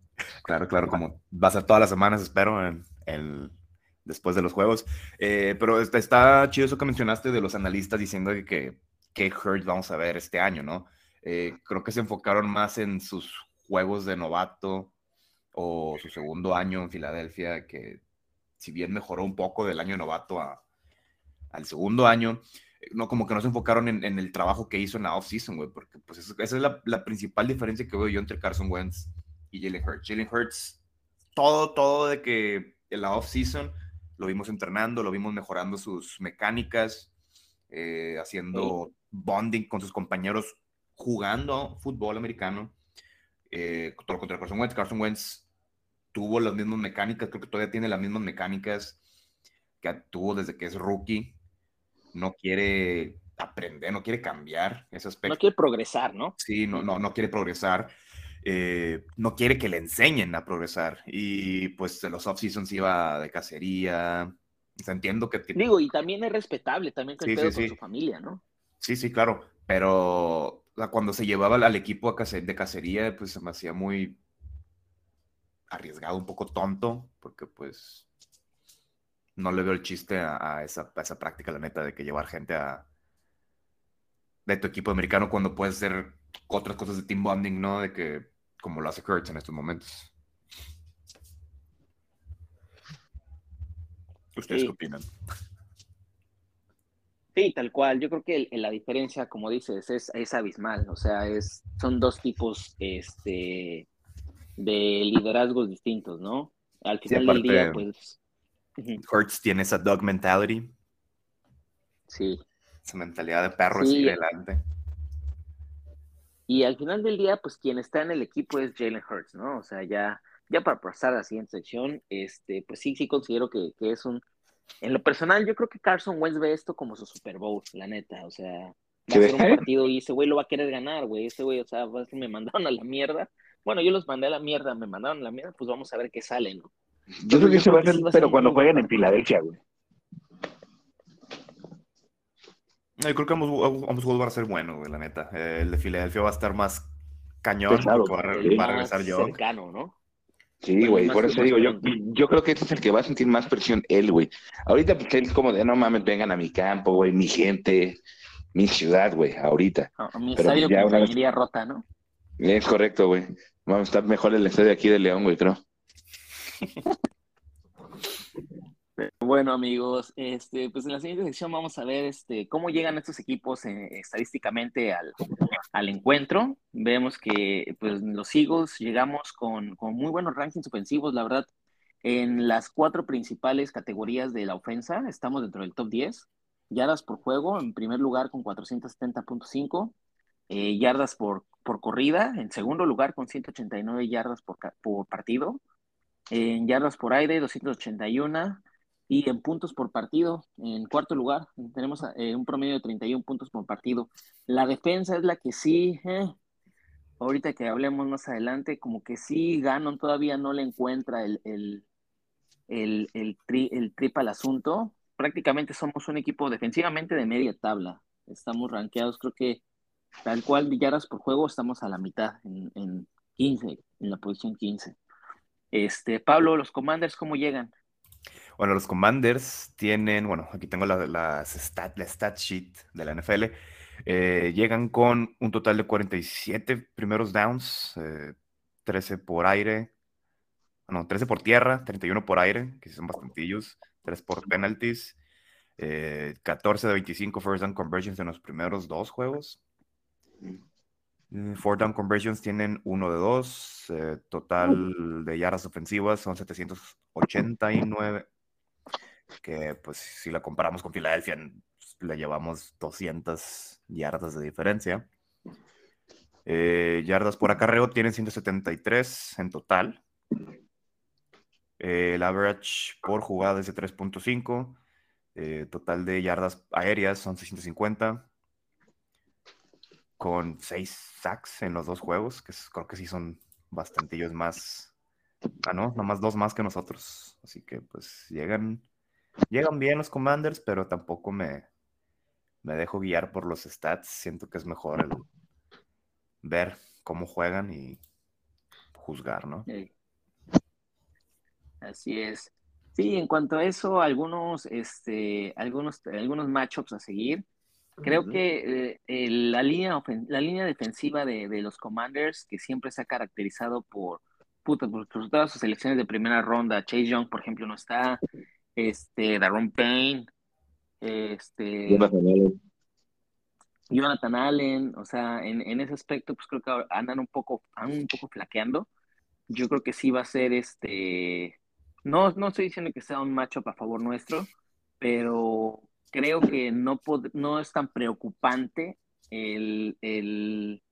claro, 0.45 0.67
claro, 0.67 0.89
como 0.89 1.21
va 1.31 1.49
a 1.49 1.51
ser 1.51 1.65
todas 1.65 1.81
las 1.81 1.91
semanas, 1.91 2.23
espero, 2.23 2.67
en, 3.05 3.51
después 4.07 4.35
de 4.35 4.43
los 4.43 4.55
juegos. 4.55 4.87
Eh, 5.19 5.55
pero 5.61 5.81
está, 5.81 5.99
está, 5.99 6.49
chido 6.51 6.65
eso 6.65 6.79
que 6.79 6.87
mencionaste 6.87 7.31
de 7.31 7.41
los 7.43 7.55
analistas 7.55 8.01
diciendo 8.01 8.33
que, 8.47 8.79
que 9.13 9.27
Hurt 9.27 9.65
vamos 9.65 9.91
a 9.91 9.97
ver 9.97 10.17
este 10.17 10.41
año, 10.41 10.63
¿no? 10.63 10.87
Eh, 11.23 11.59
creo 11.65 11.85
que 11.85 11.93
se 11.93 12.01
enfocaron 12.01 12.49
más 12.49 12.79
en 12.79 13.01
sus 13.01 13.35
juegos 13.67 14.05
de 14.05 14.17
novato 14.17 14.93
o 15.53 15.97
su 16.01 16.09
segundo 16.09 16.55
año 16.55 16.83
en 16.83 16.91
Filadelfia, 16.91 17.67
que 17.67 18.01
si 18.57 18.73
bien 18.73 18.93
mejoró 18.93 19.25
un 19.25 19.35
poco 19.35 19.67
del 19.67 19.81
año 19.81 19.97
novato 19.97 20.41
al 21.51 21.65
segundo 21.65 22.07
año, 22.07 22.41
no 22.93 23.09
como 23.09 23.27
que 23.27 23.35
no 23.35 23.41
se 23.41 23.49
enfocaron 23.49 23.89
en, 23.89 24.19
el 24.19 24.33
trabajo 24.33 24.69
que 24.69 24.79
hizo 24.79 24.99
en 24.99 25.05
la 25.05 25.17
offseason, 25.17 25.57
güey, 25.57 25.71
porque 25.71 25.99
pues 25.99 26.19
esa 26.19 26.57
es 26.57 26.63
la, 26.85 27.05
principal 27.05 27.49
diferencia 27.49 27.87
que 27.87 27.97
veo 27.97 28.09
yo 28.09 28.21
entre 28.21 28.39
Carson 28.39 28.71
Wentz 28.71 29.09
y 29.51 29.63
Jalen 29.63 29.83
Hurts. 29.83 30.09
Jalen 30.09 30.29
Hurts, 30.31 30.85
todo, 31.35 31.73
todo 31.73 32.09
de 32.09 32.23
que 32.23 32.77
en 32.91 33.01
la 33.01 33.17
offseason 33.17 33.73
lo 34.17 34.27
vimos 34.27 34.49
entrenando, 34.49 35.03
lo 35.03 35.11
vimos 35.11 35.33
mejorando 35.33 35.79
sus 35.79 36.21
mecánicas, 36.21 37.13
eh, 37.69 38.17
haciendo 38.21 38.93
bonding 39.11 39.69
con 39.69 39.81
sus 39.81 39.93
compañeros, 39.93 40.57
jugando 40.95 41.79
fútbol 41.81 42.17
americano. 42.17 42.73
Eh, 43.51 43.95
contra 43.97 44.39
Carson 44.39 44.59
Wentz. 44.59 44.75
Carson 44.75 45.01
Wentz 45.01 45.49
tuvo 46.13 46.41
las 46.41 46.55
mismas 46.55 46.79
mecánicas, 46.79 47.29
creo 47.29 47.41
que 47.41 47.47
todavía 47.47 47.71
tiene 47.71 47.89
las 47.89 48.01
mismas 48.01 48.23
mecánicas 48.23 49.01
que 49.81 49.93
tuvo 50.11 50.35
desde 50.35 50.57
que 50.57 50.67
es 50.67 50.75
rookie 50.75 51.37
no 52.17 52.33
quiere 52.33 53.19
aprender, 53.37 53.93
no 53.93 54.03
quiere 54.03 54.21
cambiar 54.21 54.89
ese 54.91 55.09
aspecto. 55.09 55.35
No 55.35 55.39
quiere 55.39 55.55
progresar, 55.55 56.15
¿no? 56.15 56.35
Sí, 56.39 56.67
no, 56.67 56.83
no, 56.83 56.99
no 56.99 57.13
quiere 57.13 57.29
progresar. 57.29 57.89
Eh, 58.49 59.05
no 59.17 59.35
quiere 59.35 59.59
que 59.59 59.69
le 59.69 59.77
enseñen 59.77 60.37
a 60.37 60.45
progresar. 60.45 61.01
Y 61.05 61.71
pues 61.71 62.01
los 62.05 62.29
off-seasons 62.29 62.71
iba 62.71 63.19
de 63.19 63.29
cacería. 63.29 64.33
entiendo 64.87 65.29
que, 65.29 65.43
Digo, 65.53 65.81
y 65.81 65.89
también 65.89 66.23
es 66.23 66.31
respetable, 66.31 66.93
también 66.93 67.19
con, 67.19 67.35
con 67.35 67.53
su 67.53 67.75
familia, 67.75 68.21
¿no? 68.21 68.41
Sí, 68.79 68.95
sí, 68.95 69.11
claro. 69.11 69.45
Pero 69.67 70.65
cuando 70.93 71.13
se 71.13 71.27
llevaba 71.27 71.57
al 71.57 71.75
equipo 71.75 72.13
de 72.13 72.55
cacería, 72.55 73.17
pues 73.17 73.33
se 73.33 73.41
me 73.41 73.51
hacía 73.51 73.73
muy 73.73 74.17
arriesgado, 75.69 76.17
un 76.17 76.27
poco 76.27 76.47
tonto, 76.47 77.11
porque 77.19 77.49
pues 77.49 78.07
no 79.35 79.51
le 79.51 79.63
veo 79.63 79.73
el 79.73 79.83
chiste 79.83 80.21
a, 80.21 80.63
esa, 80.63 80.93
esa, 80.95 81.19
práctica, 81.19 81.51
la 81.51 81.59
neta, 81.59 81.83
de 81.83 81.95
que 81.95 82.05
llevar 82.05 82.29
gente 82.29 82.55
a 82.55 82.87
de 84.45 84.57
tu 84.57 84.69
equipo 84.69 84.93
americano 84.93 85.29
cuando 85.29 85.57
puedes 85.57 85.75
hacer 85.75 86.13
otras 86.47 86.77
cosas 86.77 86.99
de 86.99 87.03
team 87.03 87.25
bonding, 87.25 87.61
¿no? 87.61 87.81
De 87.81 87.93
que, 87.93 88.36
como 88.67 88.81
lo 88.81 88.89
hace 88.89 89.01
Kurtz 89.01 89.31
en 89.31 89.37
estos 89.37 89.55
momentos. 89.55 90.13
¿Ustedes 94.37 94.65
qué 94.65 94.69
opinan? 94.69 95.01
Sí, 97.33 97.53
tal 97.55 97.71
cual. 97.71 98.01
Yo 98.01 98.11
creo 98.11 98.25
que 98.25 98.49
la 98.51 98.71
diferencia, 98.71 99.29
como 99.29 99.51
dices, 99.51 99.89
es, 99.89 100.11
es 100.13 100.35
abismal. 100.35 100.85
O 100.89 100.97
sea, 100.97 101.29
es, 101.29 101.63
son 101.81 102.01
dos 102.01 102.21
tipos 102.21 102.75
este, 102.81 103.87
de 104.57 105.03
liderazgos 105.15 105.69
distintos, 105.69 106.21
¿no? 106.21 106.53
Al 106.81 106.99
final 106.99 107.25
del 107.25 107.43
día, 107.43 107.71
pues 107.73 108.21
Hurts 109.13 109.41
tiene 109.43 109.63
esa 109.63 109.79
dog 109.79 110.03
mentality. 110.03 110.69
Sí. 112.09 112.37
Esa 112.85 112.97
mentalidad 112.97 113.49
de 113.49 113.57
perro 113.57 113.87
sí. 113.87 114.09
adelante. 114.09 114.61
Y 116.47 116.63
al 116.63 116.77
final 116.77 117.03
del 117.03 117.19
día, 117.19 117.39
pues 117.39 117.59
quien 117.59 117.79
está 117.79 118.03
en 118.03 118.13
el 118.13 118.23
equipo 118.23 118.59
es 118.59 118.75
Jalen 118.77 119.03
Hurts, 119.09 119.35
¿no? 119.35 119.59
O 119.59 119.63
sea, 119.63 119.83
ya, 119.83 120.21
ya 120.49 120.61
para 120.61 120.81
pasar 120.81 121.13
a 121.13 121.19
la 121.19 121.25
siguiente 121.25 121.51
sección, 121.51 122.03
este, 122.09 122.65
pues 122.67 122.81
sí, 122.81 122.95
sí 122.95 123.09
considero 123.09 123.51
que, 123.51 123.73
es 123.81 124.05
un. 124.05 124.21
En 124.81 124.93
lo 124.93 125.03
personal, 125.03 125.47
yo 125.47 125.55
creo 125.55 125.69
que 125.69 125.81
Carson 125.81 126.21
Wentz 126.21 126.39
ve 126.39 126.53
esto 126.53 126.75
como 126.75 126.97
su 126.97 127.07
Super 127.07 127.39
Bowl, 127.39 127.63
la 127.73 127.87
neta. 127.87 128.25
O 128.25 128.31
sea, 128.31 128.49
va 128.51 128.75
a 129.09 129.13
ser 129.13 129.35
un 129.35 129.57
partido 129.57 129.87
y 129.87 129.99
ese 129.99 130.13
güey 130.13 130.29
lo 130.29 130.37
va 130.37 130.43
a 130.43 130.49
querer 130.49 130.71
ganar, 130.71 131.07
güey. 131.07 131.27
Ese 131.27 131.43
güey, 131.43 131.61
o 131.61 131.67
sea, 131.67 131.87
me 132.13 132.29
mandaron 132.29 132.67
a 132.67 132.71
la 132.71 132.85
mierda. 132.85 133.29
Bueno, 133.65 133.83
yo 133.83 133.91
los 133.91 134.07
mandé 134.07 134.29
a 134.29 134.31
la 134.31 134.41
mierda, 134.41 134.75
me 134.75 134.87
mandaron 134.87 135.19
a 135.19 135.25
la 135.25 135.31
mierda, 135.31 135.53
pues 135.53 135.69
vamos 135.69 135.93
a 135.93 135.97
ver 135.97 136.11
qué 136.11 136.23
sale, 136.23 136.55
¿no? 136.55 136.73
Yo 137.27 137.39
creo 137.39 137.51
que 137.51 137.61
se 137.61 137.71
va 137.71 137.79
a 137.79 137.83
hacer, 137.83 137.97
pero 138.13 138.31
cuando 138.31 138.53
jueguen 138.53 138.79
en 138.79 138.89
Filadelfia, 138.89 139.41
güey. 139.41 139.59
Yo 142.99 143.15
creo 143.15 143.27
que 143.27 143.33
ambos, 143.35 143.51
juegos 143.51 144.19
van 144.19 144.29
a 144.29 144.31
ser 144.31 144.45
buenos, 144.45 144.77
güey, 144.77 144.91
la 144.91 144.99
neta. 144.99 145.29
el 145.33 145.71
de 145.71 145.79
Filadelfia 145.79 146.23
va 146.23 146.29
a 146.29 146.33
estar 146.33 146.55
más 146.55 146.89
cañón, 147.43 147.79
va, 147.87 148.19
a, 148.19 148.23
regresar 148.23 149.03
yo. 149.03 149.25
Cercano, 149.27 149.71
¿no? 149.71 149.95
Sí, 150.61 150.87
güey, 150.87 151.09
por 151.09 151.27
eso 151.27 151.43
digo, 151.43 151.59
yo, 151.59 151.79
yo 151.83 152.29
creo 152.29 152.43
que 152.43 152.53
este 152.53 152.65
es 152.65 152.73
el 152.73 152.81
que 152.81 152.91
va 152.91 153.01
a 153.01 153.05
sentir 153.05 153.27
más 153.27 153.47
presión 153.47 153.83
él, 153.89 154.11
güey. 154.11 154.31
Ahorita 154.65 154.97
pues 154.97 155.13
él 155.15 155.25
es 155.25 155.33
como 155.33 155.53
de, 155.53 155.65
no 155.65 155.77
mames, 155.77 156.03
vengan 156.03 156.33
a 156.33 156.37
mi 156.37 156.51
campo, 156.51 156.95
güey, 156.95 157.13
mi 157.13 157.29
gente, 157.29 158.01
mi 158.55 158.67
ciudad, 158.67 159.15
güey, 159.15 159.37
ahorita. 159.37 159.93
A 159.99 160.19
mi 160.19 160.35
estadio 160.35 160.69
con 160.69 160.95
una 160.95 161.31
rota, 161.31 161.67
¿no? 161.67 161.85
Es 162.39 162.67
correcto, 162.67 163.09
güey. 163.09 163.27
Vamos 163.67 163.81
a 163.81 163.91
estar 163.91 164.05
mejor 164.05 164.35
el 164.35 164.47
estadio 164.47 164.73
aquí 164.73 164.89
de 164.89 164.99
León, 164.99 165.25
güey, 165.25 165.37
creo. 165.37 165.59
Bueno, 169.21 169.53
amigos, 169.53 170.13
este, 170.17 170.71
pues 170.71 170.87
en 170.87 170.93
la 170.93 171.01
siguiente 171.01 171.25
sección 171.25 171.53
vamos 171.53 171.77
a 171.77 171.85
ver 171.85 172.07
este, 172.07 172.49
cómo 172.49 172.71
llegan 172.71 172.97
estos 172.97 173.19
equipos 173.19 173.65
eh, 173.67 173.89
estadísticamente 173.91 174.95
al, 174.95 175.13
al, 175.73 175.89
encuentro. 175.91 176.57
Vemos 176.73 177.19
que 177.19 177.77
pues, 177.79 178.01
los 178.01 178.35
Eagles 178.35 178.79
llegamos 178.79 179.33
con, 179.35 179.77
con, 179.77 179.95
muy 179.95 180.11
buenos 180.11 180.35
rankings 180.35 180.67
ofensivos, 180.67 181.13
la 181.13 181.25
verdad. 181.25 181.47
En 182.03 182.49
las 182.49 182.71
cuatro 182.71 183.05
principales 183.05 183.71
categorías 183.71 184.33
de 184.33 184.47
la 184.47 184.55
ofensa 184.55 185.03
estamos 185.09 185.43
dentro 185.43 185.61
del 185.61 185.75
top 185.75 185.89
10. 185.91 186.29
Yardas 186.71 187.03
por 187.03 187.21
juego, 187.21 187.61
en 187.61 187.75
primer 187.75 188.01
lugar 188.01 188.31
con 188.31 188.43
470.5. 188.43 189.93
Eh, 190.49 190.79
yardas 190.79 191.17
por, 191.17 191.45
por 191.63 191.81
corrida, 191.81 192.33
en 192.37 192.51
segundo 192.51 192.87
lugar 192.87 193.15
con 193.15 193.29
189 193.29 194.09
yardas 194.09 194.41
por, 194.41 194.57
por 194.81 195.07
partido. 195.07 195.61
En 196.31 196.67
yardas 196.67 196.97
por 196.97 197.13
aire, 197.13 197.41
281 197.41 198.63
y 199.09 199.29
en 199.29 199.41
puntos 199.41 199.73
por 199.73 199.93
partido, 199.93 200.45
en 200.59 200.87
cuarto 200.87 201.15
lugar, 201.15 201.47
tenemos 201.75 202.03
eh, 202.17 202.35
un 202.35 202.45
promedio 202.45 202.75
de 202.75 202.81
31 202.81 203.23
puntos 203.25 203.51
por 203.51 203.67
partido. 203.67 204.11
La 204.47 204.67
defensa 204.67 205.17
es 205.17 205.23
la 205.23 205.37
que 205.37 205.53
sí, 205.53 206.01
eh, 206.05 206.27
ahorita 207.21 207.53
que 207.53 207.69
hablemos 207.69 208.07
más 208.09 208.29
adelante, 208.29 208.79
como 208.79 209.03
que 209.03 209.17
sí, 209.17 209.61
Ganon 209.61 209.99
todavía 209.99 210.37
no 210.37 210.53
le 210.53 210.63
encuentra 210.63 211.25
el, 211.25 211.41
el, 211.45 211.85
el, 212.69 213.09
el, 213.15 213.39
el 213.49 213.95
trip 213.95 214.19
al 214.19 214.29
asunto. 214.29 214.93
Prácticamente 215.17 215.73
somos 215.75 216.09
un 216.09 216.17
equipo 216.19 216.51
defensivamente 216.51 217.15
de 217.15 217.27
media 217.27 217.55
tabla. 217.55 218.03
Estamos 218.27 218.71
rankeados, 218.71 219.19
creo 219.19 219.33
que 219.33 219.63
tal 220.25 220.43
cual 220.43 220.71
yardas 220.79 221.07
por 221.07 221.21
juego, 221.21 221.47
estamos 221.47 221.83
a 221.83 221.89
la 221.89 221.99
mitad, 221.99 222.35
en, 222.45 222.71
en 222.75 223.09
15, 223.35 223.79
en 224.01 224.11
la 224.11 224.17
posición 224.17 224.57
15. 224.57 224.97
Este, 225.71 226.21
Pablo, 226.21 226.57
los 226.57 226.73
Commanders, 226.73 227.17
¿cómo 227.17 227.37
llegan? 227.37 227.73
Bueno, 228.59 228.75
los 228.75 228.87
Commanders 228.87 229.73
tienen, 229.77 230.27
bueno, 230.27 230.49
aquí 230.53 230.67
tengo 230.67 230.87
la, 230.87 231.07
la, 231.07 231.45
stat, 231.45 231.99
la 231.99 232.07
stat 232.07 232.39
sheet 232.39 232.73
de 232.95 233.05
la 233.05 233.15
NFL. 233.15 233.45
Eh, 234.05 234.53
llegan 234.55 234.89
con 234.89 235.37
un 235.41 235.51
total 235.51 235.77
de 235.77 235.85
47 235.85 236.77
primeros 236.95 237.33
downs, 237.33 237.95
13 238.85 239.15
eh, 239.15 239.19
por 239.19 239.47
aire, 239.47 239.93
no, 240.89 241.07
13 241.07 241.27
por 241.27 241.43
tierra, 241.43 241.85
31 241.85 242.25
por 242.25 242.39
aire, 242.39 242.75
que 242.81 242.91
son 242.91 243.07
bastantillos, 243.07 243.79
3 244.03 244.23
por 244.23 244.47
penalties, 244.49 245.17
14 245.77 246.87
eh, 246.87 246.89
de 246.89 246.95
25 246.95 247.41
first 247.41 247.63
down 247.63 247.75
conversions 247.75 248.19
en 248.19 248.27
los 248.27 248.41
primeros 248.41 248.89
dos 248.89 249.11
juegos. 249.11 249.61
Four 251.57 251.79
down 251.79 251.93
conversions 251.93 252.41
tienen 252.41 252.81
1 252.85 253.11
de 253.11 253.17
2, 253.17 253.93
total 254.29 255.25
de 255.25 255.39
yardas 255.39 255.67
ofensivas 255.67 256.21
son 256.21 256.37
789 256.37 258.29
que 259.43 259.75
pues 259.75 259.99
si 259.99 260.31
la 260.31 260.43
comparamos 260.43 260.83
con 260.83 260.93
Filadelfia, 260.93 261.37
le 262.01 262.17
llevamos 262.17 262.75
200 262.79 263.83
yardas 263.89 264.35
de 264.35 264.45
diferencia. 264.45 265.09
Eh, 266.45 267.03
yardas 267.05 267.37
por 267.37 267.51
acarreo 267.51 267.91
tienen 267.91 268.13
173 268.13 269.39
en 269.39 269.51
total. 269.51 270.05
Eh, 271.79 272.13
el 272.15 272.23
average 272.23 272.95
por 273.03 273.21
jugada 273.21 273.61
es 273.61 273.67
de 273.67 273.75
3.5. 273.75 274.77
Eh, 275.35 275.67
total 275.71 276.05
de 276.05 276.23
yardas 276.23 276.65
aéreas 276.73 277.19
son 277.19 277.37
650. 277.37 278.31
Con 280.17 280.59
6 280.61 280.91
sacks 281.21 281.63
en 281.63 281.75
los 281.75 281.87
dos 281.87 282.01
juegos, 282.01 282.43
que 282.43 282.53
creo 282.73 282.87
que 282.87 282.97
sí 282.97 283.07
son 283.07 283.39
bastantillos 283.71 284.33
más. 284.33 284.95
Ah, 285.67 285.73
no, 285.73 285.93
nomás 285.97 286.21
dos 286.21 286.37
más 286.37 286.55
que 286.55 286.63
nosotros. 286.63 287.39
Así 287.43 287.63
que 287.63 287.81
pues 287.83 288.27
llegan 288.31 288.83
Llegan 289.51 289.79
bien 289.79 289.99
los 289.99 290.11
Commanders, 290.11 290.61
pero 290.61 290.87
tampoco 290.87 291.31
me, 291.31 291.65
me 292.63 292.75
dejo 292.75 293.01
guiar 293.01 293.33
por 293.33 293.47
los 293.47 293.63
stats. 293.63 294.09
Siento 294.09 294.49
que 294.49 294.59
es 294.59 294.65
mejor 294.65 295.27
ver 296.43 296.77
cómo 297.05 297.27
juegan 297.27 297.73
y 297.73 298.01
juzgar, 298.95 299.47
¿no? 299.47 299.65
Así 301.81 302.21
es. 302.21 302.53
Sí, 302.95 303.17
en 303.17 303.27
cuanto 303.27 303.57
a 303.57 303.65
eso, 303.65 304.01
algunos, 304.01 304.65
este, 304.67 305.53
algunos, 305.57 306.01
algunos 306.07 306.49
matchups 306.49 306.95
a 306.95 306.99
seguir. 306.99 307.45
Creo 307.97 308.27
que 308.27 309.01
eh, 309.07 309.31
la, 309.31 309.63
línea 309.63 310.03
la 310.29 310.41
línea 310.41 310.65
defensiva 310.65 311.25
de, 311.25 311.49
los 311.63 311.79
Commanders, 311.79 312.47
que 312.49 312.59
siempre 312.59 312.91
se 312.91 313.03
ha 313.03 313.07
caracterizado 313.07 313.83
por, 313.83 314.21
por, 314.63 314.79
por, 314.79 315.07
todas 315.07 315.51
sus 315.51 315.61
selecciones 315.61 315.97
de 315.97 316.05
primera 316.05 316.43
ronda, 316.43 316.85
Chase 316.85 317.07
Young, 317.07 317.29
por 317.29 317.41
ejemplo, 317.41 317.67
no 317.67 317.75
está, 317.75 318.21
este, 318.75 319.39
Darren 319.39 319.71
Payne, 319.71 320.27
este, 321.01 321.89
Jonathan 323.89 324.35
Allen. 324.35 324.93
o 324.97 325.05
sea, 325.05 325.41
en, 325.41 325.81
ese 325.81 325.95
aspecto, 325.95 326.35
pues 326.35 326.47
creo 326.47 326.61
que 326.61 326.87
andan 326.91 327.19
un 327.19 327.27
poco, 327.27 327.63
andan 327.75 328.01
un 328.01 328.07
poco 328.07 328.29
flaqueando. 328.29 328.89
Yo 329.49 329.69
creo 329.69 329.83
que 329.83 329.93
sí 329.93 330.11
va 330.11 330.23
a 330.23 330.25
ser 330.25 330.53
este, 330.53 331.61
no, 332.07 332.31
no 332.33 332.49
estoy 332.49 332.67
diciendo 332.67 332.93
que 332.93 333.01
sea 333.01 333.21
un 333.21 333.33
matchup 333.33 333.69
a 333.69 333.75
favor 333.75 334.01
nuestro, 334.01 334.47
pero 334.99 335.83
creo 336.11 336.41
que 336.41 336.71
no, 336.73 337.01
no 337.33 337.61
es 337.61 337.73
tan 337.73 337.89
preocupante 337.89 338.99
el, 339.31 340.83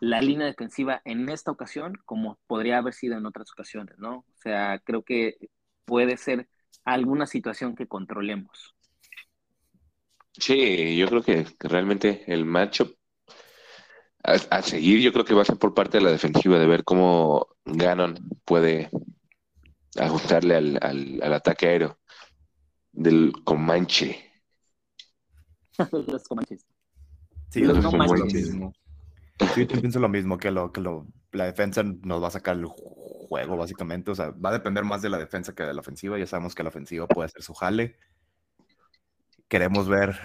la 0.00 0.20
línea 0.20 0.46
defensiva 0.46 1.00
en 1.04 1.28
esta 1.28 1.50
ocasión 1.50 1.98
como 2.04 2.38
podría 2.46 2.78
haber 2.78 2.94
sido 2.94 3.16
en 3.16 3.26
otras 3.26 3.50
ocasiones, 3.52 3.98
¿no? 3.98 4.18
O 4.18 4.36
sea, 4.36 4.80
creo 4.84 5.02
que 5.02 5.36
puede 5.84 6.16
ser 6.16 6.48
alguna 6.84 7.26
situación 7.26 7.74
que 7.74 7.86
controlemos. 7.86 8.74
Sí, 10.32 10.96
yo 10.96 11.08
creo 11.08 11.22
que, 11.22 11.46
realmente 11.60 12.24
el 12.26 12.44
macho 12.44 12.96
a, 14.22 14.62
seguir, 14.62 15.00
yo 15.00 15.12
creo 15.12 15.24
que 15.24 15.34
va 15.34 15.42
a 15.42 15.44
ser 15.44 15.58
por 15.58 15.74
parte 15.74 15.98
de 15.98 16.04
la 16.04 16.10
defensiva, 16.10 16.58
de 16.58 16.66
ver 16.66 16.82
cómo 16.82 17.46
Ganon 17.66 18.18
puede 18.46 18.90
ajustarle 19.96 20.56
al, 20.56 20.78
al, 20.80 21.32
ataque 21.34 21.68
aéreo 21.68 21.98
del 22.92 23.32
Comanche. 23.44 24.23
los 25.92 26.24
Comanches. 26.24 26.66
Sí, 27.50 27.60
los, 27.62 27.84
Comanches. 27.84 28.54
yo 29.56 29.80
pienso 29.80 30.00
lo 30.00 30.08
mismo, 30.08 30.38
que, 30.38 30.50
lo, 30.50 30.72
que 30.72 30.80
lo, 30.80 31.06
la 31.32 31.44
defensa 31.44 31.82
nos 31.82 32.22
va 32.22 32.28
a 32.28 32.32
sacar 32.32 32.56
el 32.56 32.66
juego, 32.66 33.56
básicamente. 33.56 34.10
O 34.10 34.14
sea, 34.14 34.30
va 34.30 34.50
a 34.50 34.54
depender 34.54 34.84
más 34.84 35.02
de 35.02 35.10
la 35.10 35.18
defensa 35.18 35.54
que 35.54 35.62
de 35.62 35.74
la 35.74 35.80
ofensiva. 35.80 36.18
Ya 36.18 36.26
sabemos 36.26 36.54
que 36.54 36.62
la 36.62 36.68
ofensiva 36.70 37.06
puede 37.06 37.26
hacer 37.26 37.42
su 37.42 37.54
jale. 37.54 37.96
Queremos 39.48 39.88
ver 39.88 40.18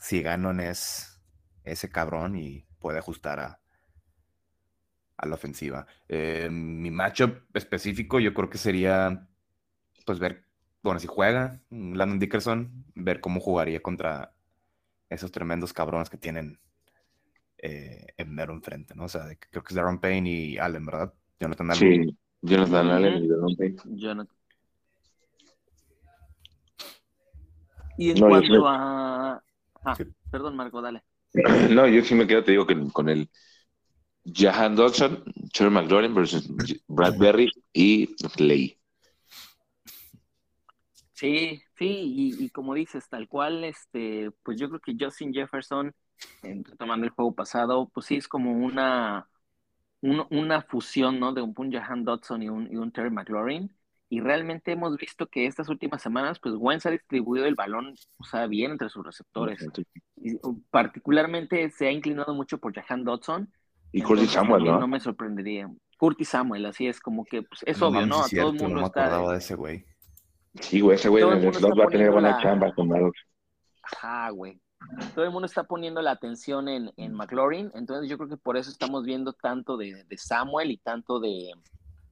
si 0.00 0.22
Ganon 0.22 0.60
es 0.60 1.20
ese 1.64 1.90
cabrón 1.90 2.36
y 2.36 2.66
puede 2.78 2.98
ajustar 2.98 3.40
a, 3.40 3.60
a 5.16 5.26
la 5.26 5.34
ofensiva. 5.34 5.86
Eh, 6.08 6.48
mi 6.50 6.90
matchup 6.90 7.44
específico, 7.54 8.18
yo 8.18 8.34
creo 8.34 8.50
que 8.50 8.58
sería, 8.58 9.28
pues, 10.04 10.18
ver, 10.18 10.46
bueno, 10.82 10.98
si 10.98 11.06
juega 11.06 11.60
Landon 11.70 12.18
Dickerson, 12.18 12.84
ver 12.94 13.20
cómo 13.20 13.40
jugaría 13.40 13.80
contra 13.80 14.34
esos 15.12 15.30
tremendos 15.30 15.72
cabrones 15.72 16.10
que 16.10 16.16
tienen 16.16 16.58
eh, 17.58 18.06
en 18.16 18.34
mero 18.34 18.52
enfrente, 18.52 18.94
¿no? 18.94 19.04
O 19.04 19.08
sea, 19.08 19.26
creo 19.50 19.62
que 19.62 19.68
es 19.72 19.74
Darren 19.74 19.98
Payne 19.98 20.30
y 20.30 20.58
Allen, 20.58 20.84
¿verdad? 20.84 21.12
Jonathan 21.38 21.70
Allen. 21.70 22.04
Sí. 22.04 22.18
Jonathan 22.42 22.90
Allen 22.90 23.24
y 23.24 24.00
Jonathan. 24.00 24.36
Y 27.98 28.10
en 28.10 28.18
cuanto 28.18 28.66
a. 28.66 29.42
Ah, 29.84 29.96
perdón, 30.30 30.56
Marco, 30.56 30.80
dale. 30.82 31.02
No, 31.70 31.86
yo 31.86 32.04
sí 32.04 32.14
me 32.14 32.26
quedo, 32.26 32.44
te 32.44 32.52
digo, 32.52 32.66
que 32.66 32.76
con 32.92 33.08
el 33.08 33.30
Jahan 34.24 34.76
Dodson, 34.76 35.24
Cherry 35.52 35.70
McLaurin 35.70 36.14
versus 36.14 36.50
Bradbury 36.88 37.50
y 37.72 38.14
Clay. 38.34 38.78
Sí, 41.12 41.62
sí, 41.82 42.36
y, 42.38 42.50
como 42.50 42.74
dices, 42.74 43.08
tal 43.08 43.28
cual, 43.28 43.64
este, 43.64 44.30
pues 44.42 44.58
yo 44.58 44.68
creo 44.68 44.80
que 44.80 44.96
Justin 44.98 45.32
Jefferson, 45.32 45.94
tomando 46.78 47.06
el 47.06 47.12
juego 47.12 47.34
pasado, 47.34 47.90
pues 47.92 48.06
sí 48.06 48.16
es 48.16 48.28
como 48.28 48.52
una 48.52 49.28
una 50.02 50.62
fusión, 50.62 51.20
¿no? 51.20 51.32
De 51.32 51.42
un, 51.42 51.54
Jahan 51.72 52.04
Dodson 52.04 52.42
y 52.42 52.48
un, 52.48 52.70
y 52.72 52.76
un 52.76 52.90
Terry 52.90 53.10
McLaurin. 53.10 53.72
Y 54.08 54.20
realmente 54.20 54.72
hemos 54.72 54.96
visto 54.96 55.28
que 55.28 55.46
estas 55.46 55.68
últimas 55.68 56.02
semanas, 56.02 56.38
pues 56.38 56.54
Wentz 56.58 56.84
ha 56.86 56.90
distribuido 56.90 57.46
el 57.46 57.54
balón, 57.54 57.94
o 58.18 58.24
sea, 58.24 58.46
bien 58.46 58.72
entre 58.72 58.88
sus 58.88 59.06
receptores. 59.06 59.66
Y, 60.16 60.36
particularmente 60.70 61.70
se 61.70 61.86
ha 61.86 61.92
inclinado 61.92 62.34
mucho 62.34 62.58
por 62.58 62.74
Jahan 62.74 63.04
Dodson. 63.04 63.50
Y 63.92 64.02
Curtis 64.02 64.32
Samuel, 64.32 64.64
¿no? 64.64 64.80
No 64.80 64.88
me 64.88 65.00
sorprendería. 65.00 65.70
Curtis 65.98 66.30
Samuel, 66.30 66.66
así 66.66 66.88
es 66.88 67.00
como 67.00 67.24
que 67.24 67.42
pues, 67.42 67.62
es 67.64 67.78
No 67.78 67.88
obvio, 67.88 68.06
¿no? 68.06 68.24
A 68.24 68.28
todo 68.28 68.50
el 68.50 68.58
mundo 68.58 68.68
no 68.68 68.80
me 68.80 68.86
está. 68.86 69.30
de 69.30 69.38
ese 69.38 69.54
güey. 69.54 69.86
Sí, 70.60 70.80
güey, 70.80 70.96
ese 70.96 71.08
güey 71.08 71.24
en 71.24 71.44
el 71.44 71.54
slot 71.54 71.78
va 71.78 71.84
a 71.84 71.88
tener 71.88 72.10
buena 72.10 72.30
la- 72.32 72.42
chamba 72.42 72.72
con 72.74 72.88
Maddox. 72.88 73.18
Ajá, 73.82 74.30
güey. 74.30 74.60
Todo 75.14 75.24
el 75.24 75.30
mundo 75.30 75.46
está 75.46 75.64
poniendo 75.64 76.02
la 76.02 76.10
atención 76.10 76.68
en, 76.68 76.92
en 76.96 77.14
McLaurin, 77.14 77.70
entonces 77.74 78.10
yo 78.10 78.18
creo 78.18 78.28
que 78.28 78.36
por 78.36 78.56
eso 78.56 78.68
estamos 78.70 79.04
viendo 79.04 79.32
tanto 79.32 79.76
de, 79.76 80.04
de 80.04 80.18
Samuel 80.18 80.72
y 80.72 80.78
tanto 80.78 81.20
de, 81.20 81.52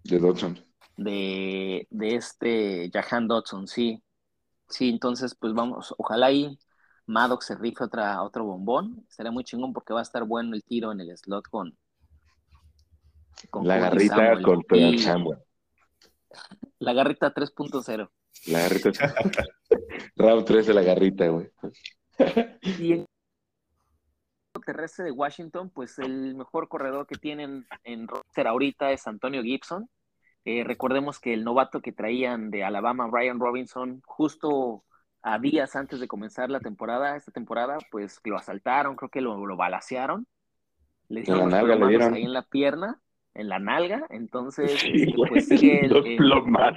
de 0.05 0.19
Dodson. 0.19 0.59
de, 0.97 1.87
de 1.91 2.15
este 2.15 2.91
Jahan 2.93 3.27
Dodson, 3.29 3.67
sí. 3.67 4.03
Sí, 4.69 4.89
entonces 4.89 5.35
pues 5.35 5.53
vamos, 5.53 5.93
ojalá 5.99 6.27
ahí 6.27 6.57
Maddox 7.07 7.47
se 7.47 7.57
rife 7.57 7.83
otra, 7.83 8.23
otro 8.23 8.45
bombón, 8.45 9.05
estaría 9.09 9.33
muy 9.33 9.43
chingón 9.43 9.73
porque 9.73 9.93
va 9.93 9.99
a 9.99 10.03
estar 10.05 10.23
bueno 10.23 10.55
el 10.55 10.63
tiro 10.63 10.93
en 10.93 11.01
el 11.01 11.17
slot 11.19 11.49
con, 11.49 11.77
con 13.51 13.67
La 13.67 13.91
Curtis 13.91 14.11
garrita 14.11 14.37
Samuel. 14.37 14.93
Y 14.93 14.99
Samuel. 14.99 15.39
La 16.79 16.93
garrita 16.93 17.35
3.0. 17.35 18.09
La 18.47 18.61
garrita. 18.61 18.91
Round 20.17 20.45
3 20.45 20.67
de 20.67 20.75
la 20.75 20.83
garrita, 20.83 21.29
güey. 21.29 21.51
Y 22.63 22.93
en 22.93 23.07
el 24.55 24.65
terrestre 24.65 25.05
de 25.07 25.13
Washington, 25.13 25.71
pues 25.71 25.99
el 25.99 26.35
mejor 26.35 26.69
corredor 26.69 27.07
que 27.07 27.17
tienen 27.17 27.67
en 27.85 28.09
roster 28.09 28.47
ahorita 28.47 28.93
es 28.93 29.07
Antonio 29.07 29.43
Gibson. 29.43 29.89
Eh, 30.45 30.65
recordemos 30.65 31.21
que 31.21 31.35
el 31.35 31.45
novato 31.45 31.81
que 31.81 31.93
traían 31.93 32.51
de 32.51 32.65
Alabama, 32.65 33.07
Brian 33.09 33.39
Robinson, 33.39 34.03
justo 34.07 34.85
a 35.23 35.39
días 35.39 35.77
antes 35.77 36.01
de 36.01 36.09
comenzar 36.09 36.51
la 36.51 36.61
temporada, 36.61 37.17
esta 37.17 37.31
temporada, 37.31 37.79
pues 37.91 38.21
lo 38.25 38.37
asaltaron, 38.37 38.97
creo 38.97 39.11
que 39.11 39.21
lo, 39.21 39.47
lo 39.47 39.57
balacearon. 39.57 40.27
Le 41.09 41.23
dieron 41.23 41.51
la 41.51 41.57
nalga 41.57 41.77
le 41.77 41.87
dieron. 41.89 42.15
ahí 42.15 42.23
en 42.23 42.33
la 42.33 42.43
pierna, 42.43 43.01
en 43.35 43.49
la 43.49 43.59
nalga, 43.59 44.07
entonces 44.11 44.73
Sí, 44.81 44.91
este, 44.95 45.13
güey. 45.17 45.31
pues 45.31 45.49
sigue 45.49 45.81
el- 45.87 45.97
el- 45.97 46.19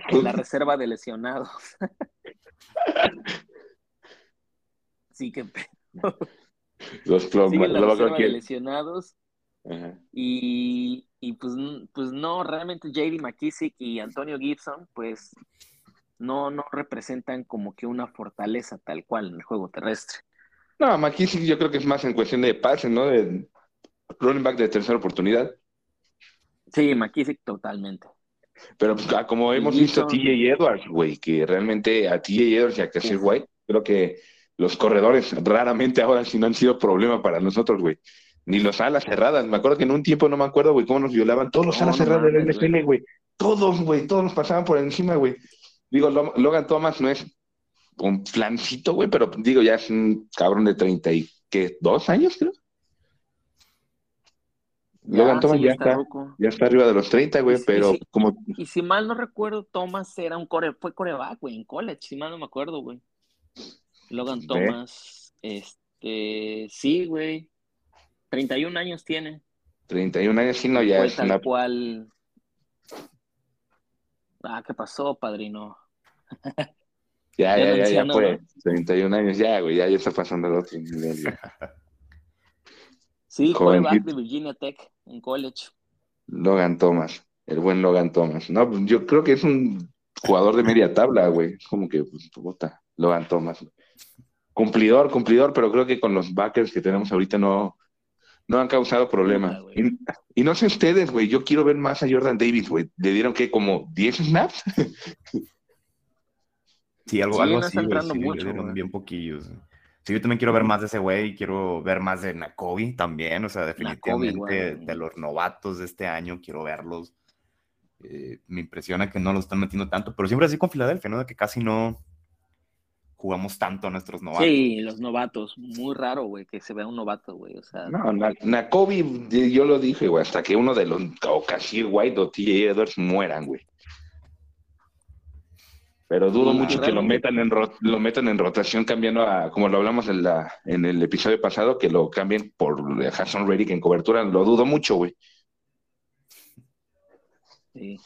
en 0.09 0.23
la 0.23 0.31
reserva 0.31 0.77
de 0.77 0.87
lesionados. 0.87 1.49
sí 5.11 5.31
que 5.31 5.45
Los 7.05 7.25
plomas. 7.27 7.69
la 7.69 7.81
reserva 7.81 8.17
de 8.17 8.29
lesionados. 8.29 9.15
Ajá. 9.65 9.97
Y, 10.11 11.07
y 11.21 11.33
pues, 11.33 11.53
pues 11.93 12.11
no, 12.11 12.43
realmente 12.43 12.91
JD 12.91 13.21
McKissick 13.21 13.75
y 13.77 13.99
Antonio 13.99 14.37
Gibson, 14.37 14.87
pues 14.93 15.31
no, 16.19 16.51
no 16.51 16.65
representan 16.71 17.43
como 17.45 17.73
que 17.73 17.85
una 17.85 18.07
fortaleza 18.07 18.77
tal 18.79 19.05
cual 19.05 19.27
en 19.29 19.35
el 19.35 19.43
juego 19.43 19.69
terrestre. 19.69 20.19
No, 20.79 20.97
McKissick 20.97 21.43
yo 21.43 21.57
creo 21.57 21.71
que 21.71 21.77
es 21.77 21.85
más 21.85 22.03
en 22.03 22.13
cuestión 22.13 22.41
de 22.41 22.55
pase, 22.55 22.89
¿no? 22.89 23.05
De 23.05 23.47
running 24.19 24.43
back 24.43 24.57
de 24.57 24.67
tercera 24.69 24.97
oportunidad. 24.97 25.49
Sí, 26.73 26.95
McKissick 26.95 27.41
totalmente. 27.43 28.07
Pero 28.77 28.95
pues, 28.95 29.07
como 29.27 29.53
hemos 29.53 29.77
visto 29.77 30.01
a 30.03 30.07
TJ 30.07 30.51
Edwards, 30.51 30.87
güey, 30.87 31.17
que 31.17 31.45
realmente 31.45 32.07
a 32.09 32.21
TJ 32.21 32.57
Edwards 32.57 32.77
y 32.77 32.81
a 32.81 33.15
Uf. 33.15 33.21
White, 33.23 33.47
creo 33.67 33.83
que 33.83 34.17
los 34.57 34.77
corredores 34.77 35.33
raramente 35.43 36.01
ahora 36.01 36.23
sí 36.23 36.37
no 36.37 36.47
han 36.47 36.53
sido 36.53 36.77
problema 36.77 37.21
para 37.21 37.39
nosotros, 37.39 37.81
güey. 37.81 37.97
Ni 38.45 38.59
los 38.59 38.81
alas 38.81 39.03
cerradas. 39.03 39.45
Me 39.47 39.57
acuerdo 39.57 39.77
que 39.77 39.83
en 39.83 39.91
un 39.91 40.03
tiempo 40.03 40.27
no 40.29 40.37
me 40.37 40.43
acuerdo, 40.43 40.73
güey, 40.73 40.85
cómo 40.85 40.99
nos 40.99 41.13
violaban 41.13 41.49
todos 41.49 41.65
los 41.67 41.77
No, 41.77 41.83
alas 41.83 41.97
no 41.99 42.05
cerradas 42.05 42.33
del 42.33 42.47
NFL, 42.49 42.83
güey. 42.83 43.03
Todos, 43.37 43.81
güey, 43.81 44.05
todos 44.05 44.23
nos 44.23 44.33
pasaban 44.33 44.65
por 44.65 44.77
encima, 44.77 45.15
güey. 45.15 45.35
Digo, 45.89 46.09
Lo- 46.09 46.33
Logan 46.37 46.67
Thomas 46.67 46.99
no 47.01 47.09
es 47.09 47.25
un 47.97 48.25
flancito, 48.25 48.93
güey, 48.93 49.09
pero 49.09 49.31
digo, 49.37 49.61
ya 49.61 49.75
es 49.75 49.89
un 49.89 50.29
cabrón 50.35 50.65
de 50.65 50.75
30 50.75 51.11
y, 51.11 51.29
¿qué? 51.49 51.77
¿Dos 51.79 52.09
años, 52.09 52.35
creo? 52.37 52.51
Logan 55.05 55.39
Thomas 55.39 55.57
sí, 55.57 55.63
ya 55.63 55.71
está. 55.71 55.97
Ya 56.37 56.49
está 56.49 56.65
arriba 56.65 56.87
de 56.87 56.93
los 56.93 57.09
30, 57.09 57.41
güey, 57.41 57.57
Y 57.57 57.63
pero 57.65 57.93
como 58.09 58.37
Y 58.57 58.65
si 58.65 58.81
mal 58.81 59.07
no 59.07 59.13
recuerdo, 59.13 59.63
Thomas 59.63 60.17
era 60.17 60.37
un 60.37 60.45
core, 60.45 60.73
fue 60.73 60.93
coreback, 60.93 61.39
güey, 61.39 61.57
en 61.57 61.63
college, 61.65 61.99
si 62.01 62.15
mal 62.15 62.31
no 62.31 62.37
me 62.37 62.45
acuerdo, 62.45 62.79
güey. 62.79 63.01
Logan 64.09 64.39
Ve. 64.39 64.47
Thomas, 64.47 65.33
este, 65.41 66.67
sí, 66.69 67.05
güey. 67.05 67.49
31 68.29 68.79
años 68.79 69.03
tiene. 69.03 69.41
31 69.87 70.39
años, 70.39 70.57
sí, 70.57 70.69
no, 70.69 70.81
ya 70.81 70.97
fue 70.97 71.07
es 71.07 71.15
tal 71.15 71.25
una 71.25 71.39
cual. 71.39 72.07
Ah, 74.43 74.63
¿qué 74.65 74.73
pasó, 74.73 75.15
padrino? 75.15 75.77
Ya, 77.37 77.57
Ya 77.57 77.57
ya, 77.57 77.75
ya, 77.75 77.89
ya 77.89 78.05
fue. 78.05 78.37
¿no? 78.37 78.47
31 78.63 79.15
años, 79.15 79.37
ya, 79.37 79.59
güey, 79.59 79.75
ya, 79.75 79.87
ya 79.89 79.97
está 79.97 80.11
pasando 80.11 80.47
el 80.47 80.55
otro 80.55 80.79
nivel, 80.79 81.23
güey. 81.23 81.33
Sí, 83.33 83.51
coreback 83.51 84.03
de 84.03 84.13
Virginia 84.13 84.53
Tech 84.53 84.77
en 85.07 85.19
college. 85.19 85.69
Logan 86.27 86.77
Thomas, 86.77 87.25
el 87.47 87.59
buen 87.59 87.81
Logan 87.81 88.11
Thomas. 88.11 88.47
No, 88.51 88.69
pues, 88.69 88.85
yo 88.85 89.07
creo 89.07 89.23
que 89.23 89.31
es 89.33 89.43
un 89.43 89.91
jugador 90.21 90.55
de 90.55 90.61
media 90.61 90.93
tabla, 90.93 91.27
güey. 91.29 91.57
Como 91.67 91.89
que, 91.89 92.03
pues, 92.03 92.29
puta, 92.29 92.79
Logan 92.95 93.27
Thomas. 93.27 93.59
güey. 93.59 93.71
Cumplidor, 94.53 95.09
cumplidor, 95.09 95.51
pero 95.51 95.71
creo 95.71 95.87
que 95.87 95.99
con 95.99 96.13
los 96.13 96.31
backers 96.31 96.71
que 96.71 96.81
tenemos 96.81 97.11
ahorita 97.11 97.39
no, 97.39 97.75
no 98.47 98.59
han 98.59 98.67
causado 98.67 99.09
problemas. 99.09 99.57
Puta, 99.57 99.61
güey. 99.61 99.87
Y, 100.35 100.41
y 100.41 100.43
no 100.43 100.53
sé 100.53 100.67
ustedes, 100.67 101.09
güey, 101.09 101.27
yo 101.27 101.43
quiero 101.43 101.63
ver 101.63 101.75
más 101.77 102.03
a 102.03 102.07
Jordan 102.07 102.37
Davis, 102.37 102.69
güey. 102.69 102.91
¿Le 102.97 103.13
dieron 103.13 103.33
que 103.33 103.49
como 103.49 103.89
10 103.93 104.17
snaps? 104.17 104.63
Sí, 107.05 107.21
algo, 107.21 107.41
Sí, 107.41 107.41
algo 107.41 107.59
no 107.59 107.59
así, 107.59 107.67
está 107.67 107.81
güey, 107.81 107.97
entrando 107.97 108.13
sí, 108.13 108.19
le 108.19 108.25
mucho, 108.27 108.45
dieron 108.45 108.61
güey. 108.61 108.73
bien 108.73 108.91
poquillos. 108.91 109.49
Sí, 110.05 110.11
yo 110.13 110.19
también 110.21 110.37
quiero 110.37 110.51
ver 110.53 110.63
más 110.65 110.81
de 110.81 110.87
ese 110.87 110.99
güey, 110.99 111.33
quiero 111.35 111.81
ver 111.81 111.99
más 112.01 112.21
de 112.21 112.33
Nakobe 112.33 112.93
también, 112.93 113.45
o 113.45 113.49
sea, 113.49 113.65
definitivamente 113.65 114.75
de 114.75 114.95
los 114.95 115.15
novatos 115.17 115.77
de 115.77 115.85
este 115.85 116.07
año, 116.07 116.41
quiero 116.43 116.63
verlos. 116.63 117.13
Eh, 118.03 118.39
me 118.47 118.59
impresiona 118.59 119.09
que 119.09 119.19
no 119.21 119.31
lo 119.31 119.39
están 119.39 119.59
metiendo 119.59 119.87
tanto, 119.87 120.13
pero 120.13 120.27
siempre 120.27 120.45
así 120.47 120.57
con 120.57 120.69
Filadelfia, 120.69 121.09
¿no? 121.09 121.19
De 121.19 121.25
que 121.25 121.35
casi 121.35 121.63
no 121.63 122.03
jugamos 123.15 123.57
tanto 123.57 123.87
a 123.87 123.89
nuestros 123.91 124.21
novatos. 124.21 124.45
Sí, 124.45 124.81
los 124.81 124.99
novatos. 124.99 125.57
Muy 125.57 125.95
raro, 125.95 126.25
güey, 126.25 126.45
que 126.45 126.59
se 126.59 126.73
vea 126.73 126.85
un 126.85 126.97
novato, 126.97 127.35
güey. 127.35 127.55
O 127.55 127.63
sea, 127.63 127.87
No, 127.87 128.11
Na- 128.11 128.33
Nakobe, 128.41 129.05
yo 129.49 129.63
lo 129.63 129.79
dije, 129.79 130.09
güey, 130.09 130.21
hasta 130.23 130.43
que 130.43 130.57
uno 130.57 130.73
de 130.73 130.85
los, 130.85 131.01
o 131.25 131.45
Casir 131.45 131.87
White 131.89 132.19
o 132.19 132.29
TJ 132.29 132.71
Edwards 132.71 132.97
mueran, 132.97 133.45
güey. 133.45 133.61
Pero 136.13 136.29
dudo 136.29 136.53
mucho 136.53 136.79
que 136.79 136.91
lo 136.91 137.01
metan 137.01 137.39
en 137.39 137.49
lo 137.49 137.99
metan 137.99 138.27
en 138.27 138.37
rotación 138.37 138.85
cambiando 138.85 139.23
a, 139.23 139.49
como 139.49 139.67
lo 139.67 139.77
hablamos 139.77 140.07
en 140.09 140.21
la 140.21 140.53
en 140.63 140.85
el 140.85 141.01
episodio 141.01 141.41
pasado, 141.41 141.79
que 141.79 141.89
lo 141.89 142.11
cambien 142.11 142.53
por 142.55 143.03
Hassan 143.03 143.47
Reddick 143.47 143.71
en 143.71 143.81
cobertura, 143.81 144.23
lo 144.23 144.45
dudo 144.45 144.63
mucho, 144.63 144.97
güey. 144.97 145.17
sí. 147.73 147.99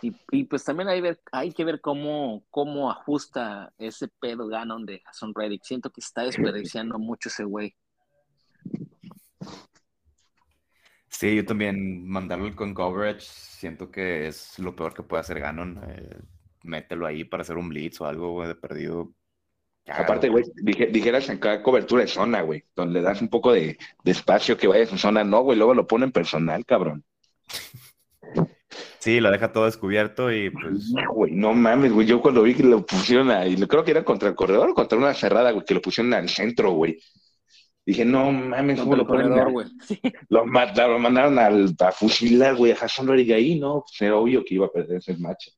Y, 0.00 0.16
y 0.30 0.44
pues 0.44 0.64
también 0.64 0.88
hay, 0.88 1.02
ver, 1.02 1.20
hay 1.30 1.52
que 1.52 1.62
ver 1.62 1.82
cómo, 1.82 2.42
cómo 2.48 2.90
ajusta 2.90 3.74
ese 3.76 4.08
pedo 4.08 4.46
Ganon 4.46 4.86
de 4.86 5.02
Jason 5.04 5.34
Reddick. 5.34 5.62
Siento 5.62 5.90
que 5.90 6.00
está 6.00 6.22
desperdiciando 6.22 6.98
mucho 6.98 7.28
ese 7.28 7.44
güey. 7.44 7.76
Sí, 11.20 11.36
yo 11.36 11.44
también 11.44 12.08
mandarlo 12.08 12.56
con 12.56 12.72
coverage, 12.72 13.20
siento 13.20 13.90
que 13.90 14.26
es 14.26 14.58
lo 14.58 14.74
peor 14.74 14.94
que 14.94 15.02
puede 15.02 15.20
hacer 15.20 15.38
Ganon. 15.38 15.78
eh, 15.86 16.16
mételo 16.64 17.04
ahí 17.06 17.24
para 17.24 17.42
hacer 17.42 17.58
un 17.58 17.68
blitz 17.68 18.00
o 18.00 18.06
algo, 18.06 18.32
güey, 18.32 18.48
de 18.48 18.54
perdido. 18.54 19.12
Aparte, 19.86 20.30
güey, 20.30 20.44
dije- 20.62 20.86
dijeras 20.86 21.28
acá 21.28 21.62
cobertura 21.62 22.00
de 22.04 22.08
zona, 22.08 22.40
güey, 22.40 22.64
donde 22.74 23.00
le 23.00 23.02
das 23.02 23.20
un 23.20 23.28
poco 23.28 23.52
de, 23.52 23.76
de 24.02 24.10
espacio 24.10 24.56
que 24.56 24.66
vaya 24.66 24.84
a 24.84 24.86
su 24.86 24.96
zona, 24.96 25.22
no, 25.22 25.42
güey, 25.42 25.58
luego 25.58 25.74
lo 25.74 25.86
ponen 25.86 26.10
personal, 26.10 26.64
cabrón. 26.64 27.04
Sí, 28.98 29.20
lo 29.20 29.30
deja 29.30 29.52
todo 29.52 29.66
descubierto 29.66 30.32
y 30.32 30.48
pues 30.48 30.90
Güey, 31.12 31.32
no 31.32 31.52
mames, 31.52 31.92
güey. 31.92 32.06
Yo 32.06 32.22
cuando 32.22 32.42
vi 32.42 32.54
que 32.54 32.62
lo 32.62 32.86
pusieron 32.86 33.30
ahí, 33.30 33.56
creo 33.66 33.84
que 33.84 33.90
era 33.90 34.04
contra 34.04 34.30
el 34.30 34.34
corredor 34.34 34.70
o 34.70 34.74
contra 34.74 34.96
una 34.96 35.12
cerrada, 35.12 35.50
güey, 35.50 35.66
que 35.66 35.74
lo 35.74 35.82
pusieron 35.82 36.14
al 36.14 36.30
centro, 36.30 36.70
güey. 36.72 36.98
Dije, 37.84 38.04
no 38.04 38.30
mames, 38.30 38.78
¿cómo 38.80 38.94
lo 38.94 39.06
ponen? 39.06 39.32
Sí. 39.82 40.00
Lo 40.28 40.44
mandaron 40.44 41.38
al, 41.38 41.74
a 41.78 41.92
fusilar, 41.92 42.54
güey, 42.54 42.72
a 42.72 42.76
Hassan 42.76 43.10
ahí, 43.10 43.58
¿no? 43.58 43.82
Pues 43.82 44.00
era 44.02 44.16
obvio 44.16 44.44
que 44.44 44.54
iba 44.54 44.66
a 44.66 44.70
perder 44.70 44.98
ese 44.98 45.16
match. 45.16 45.48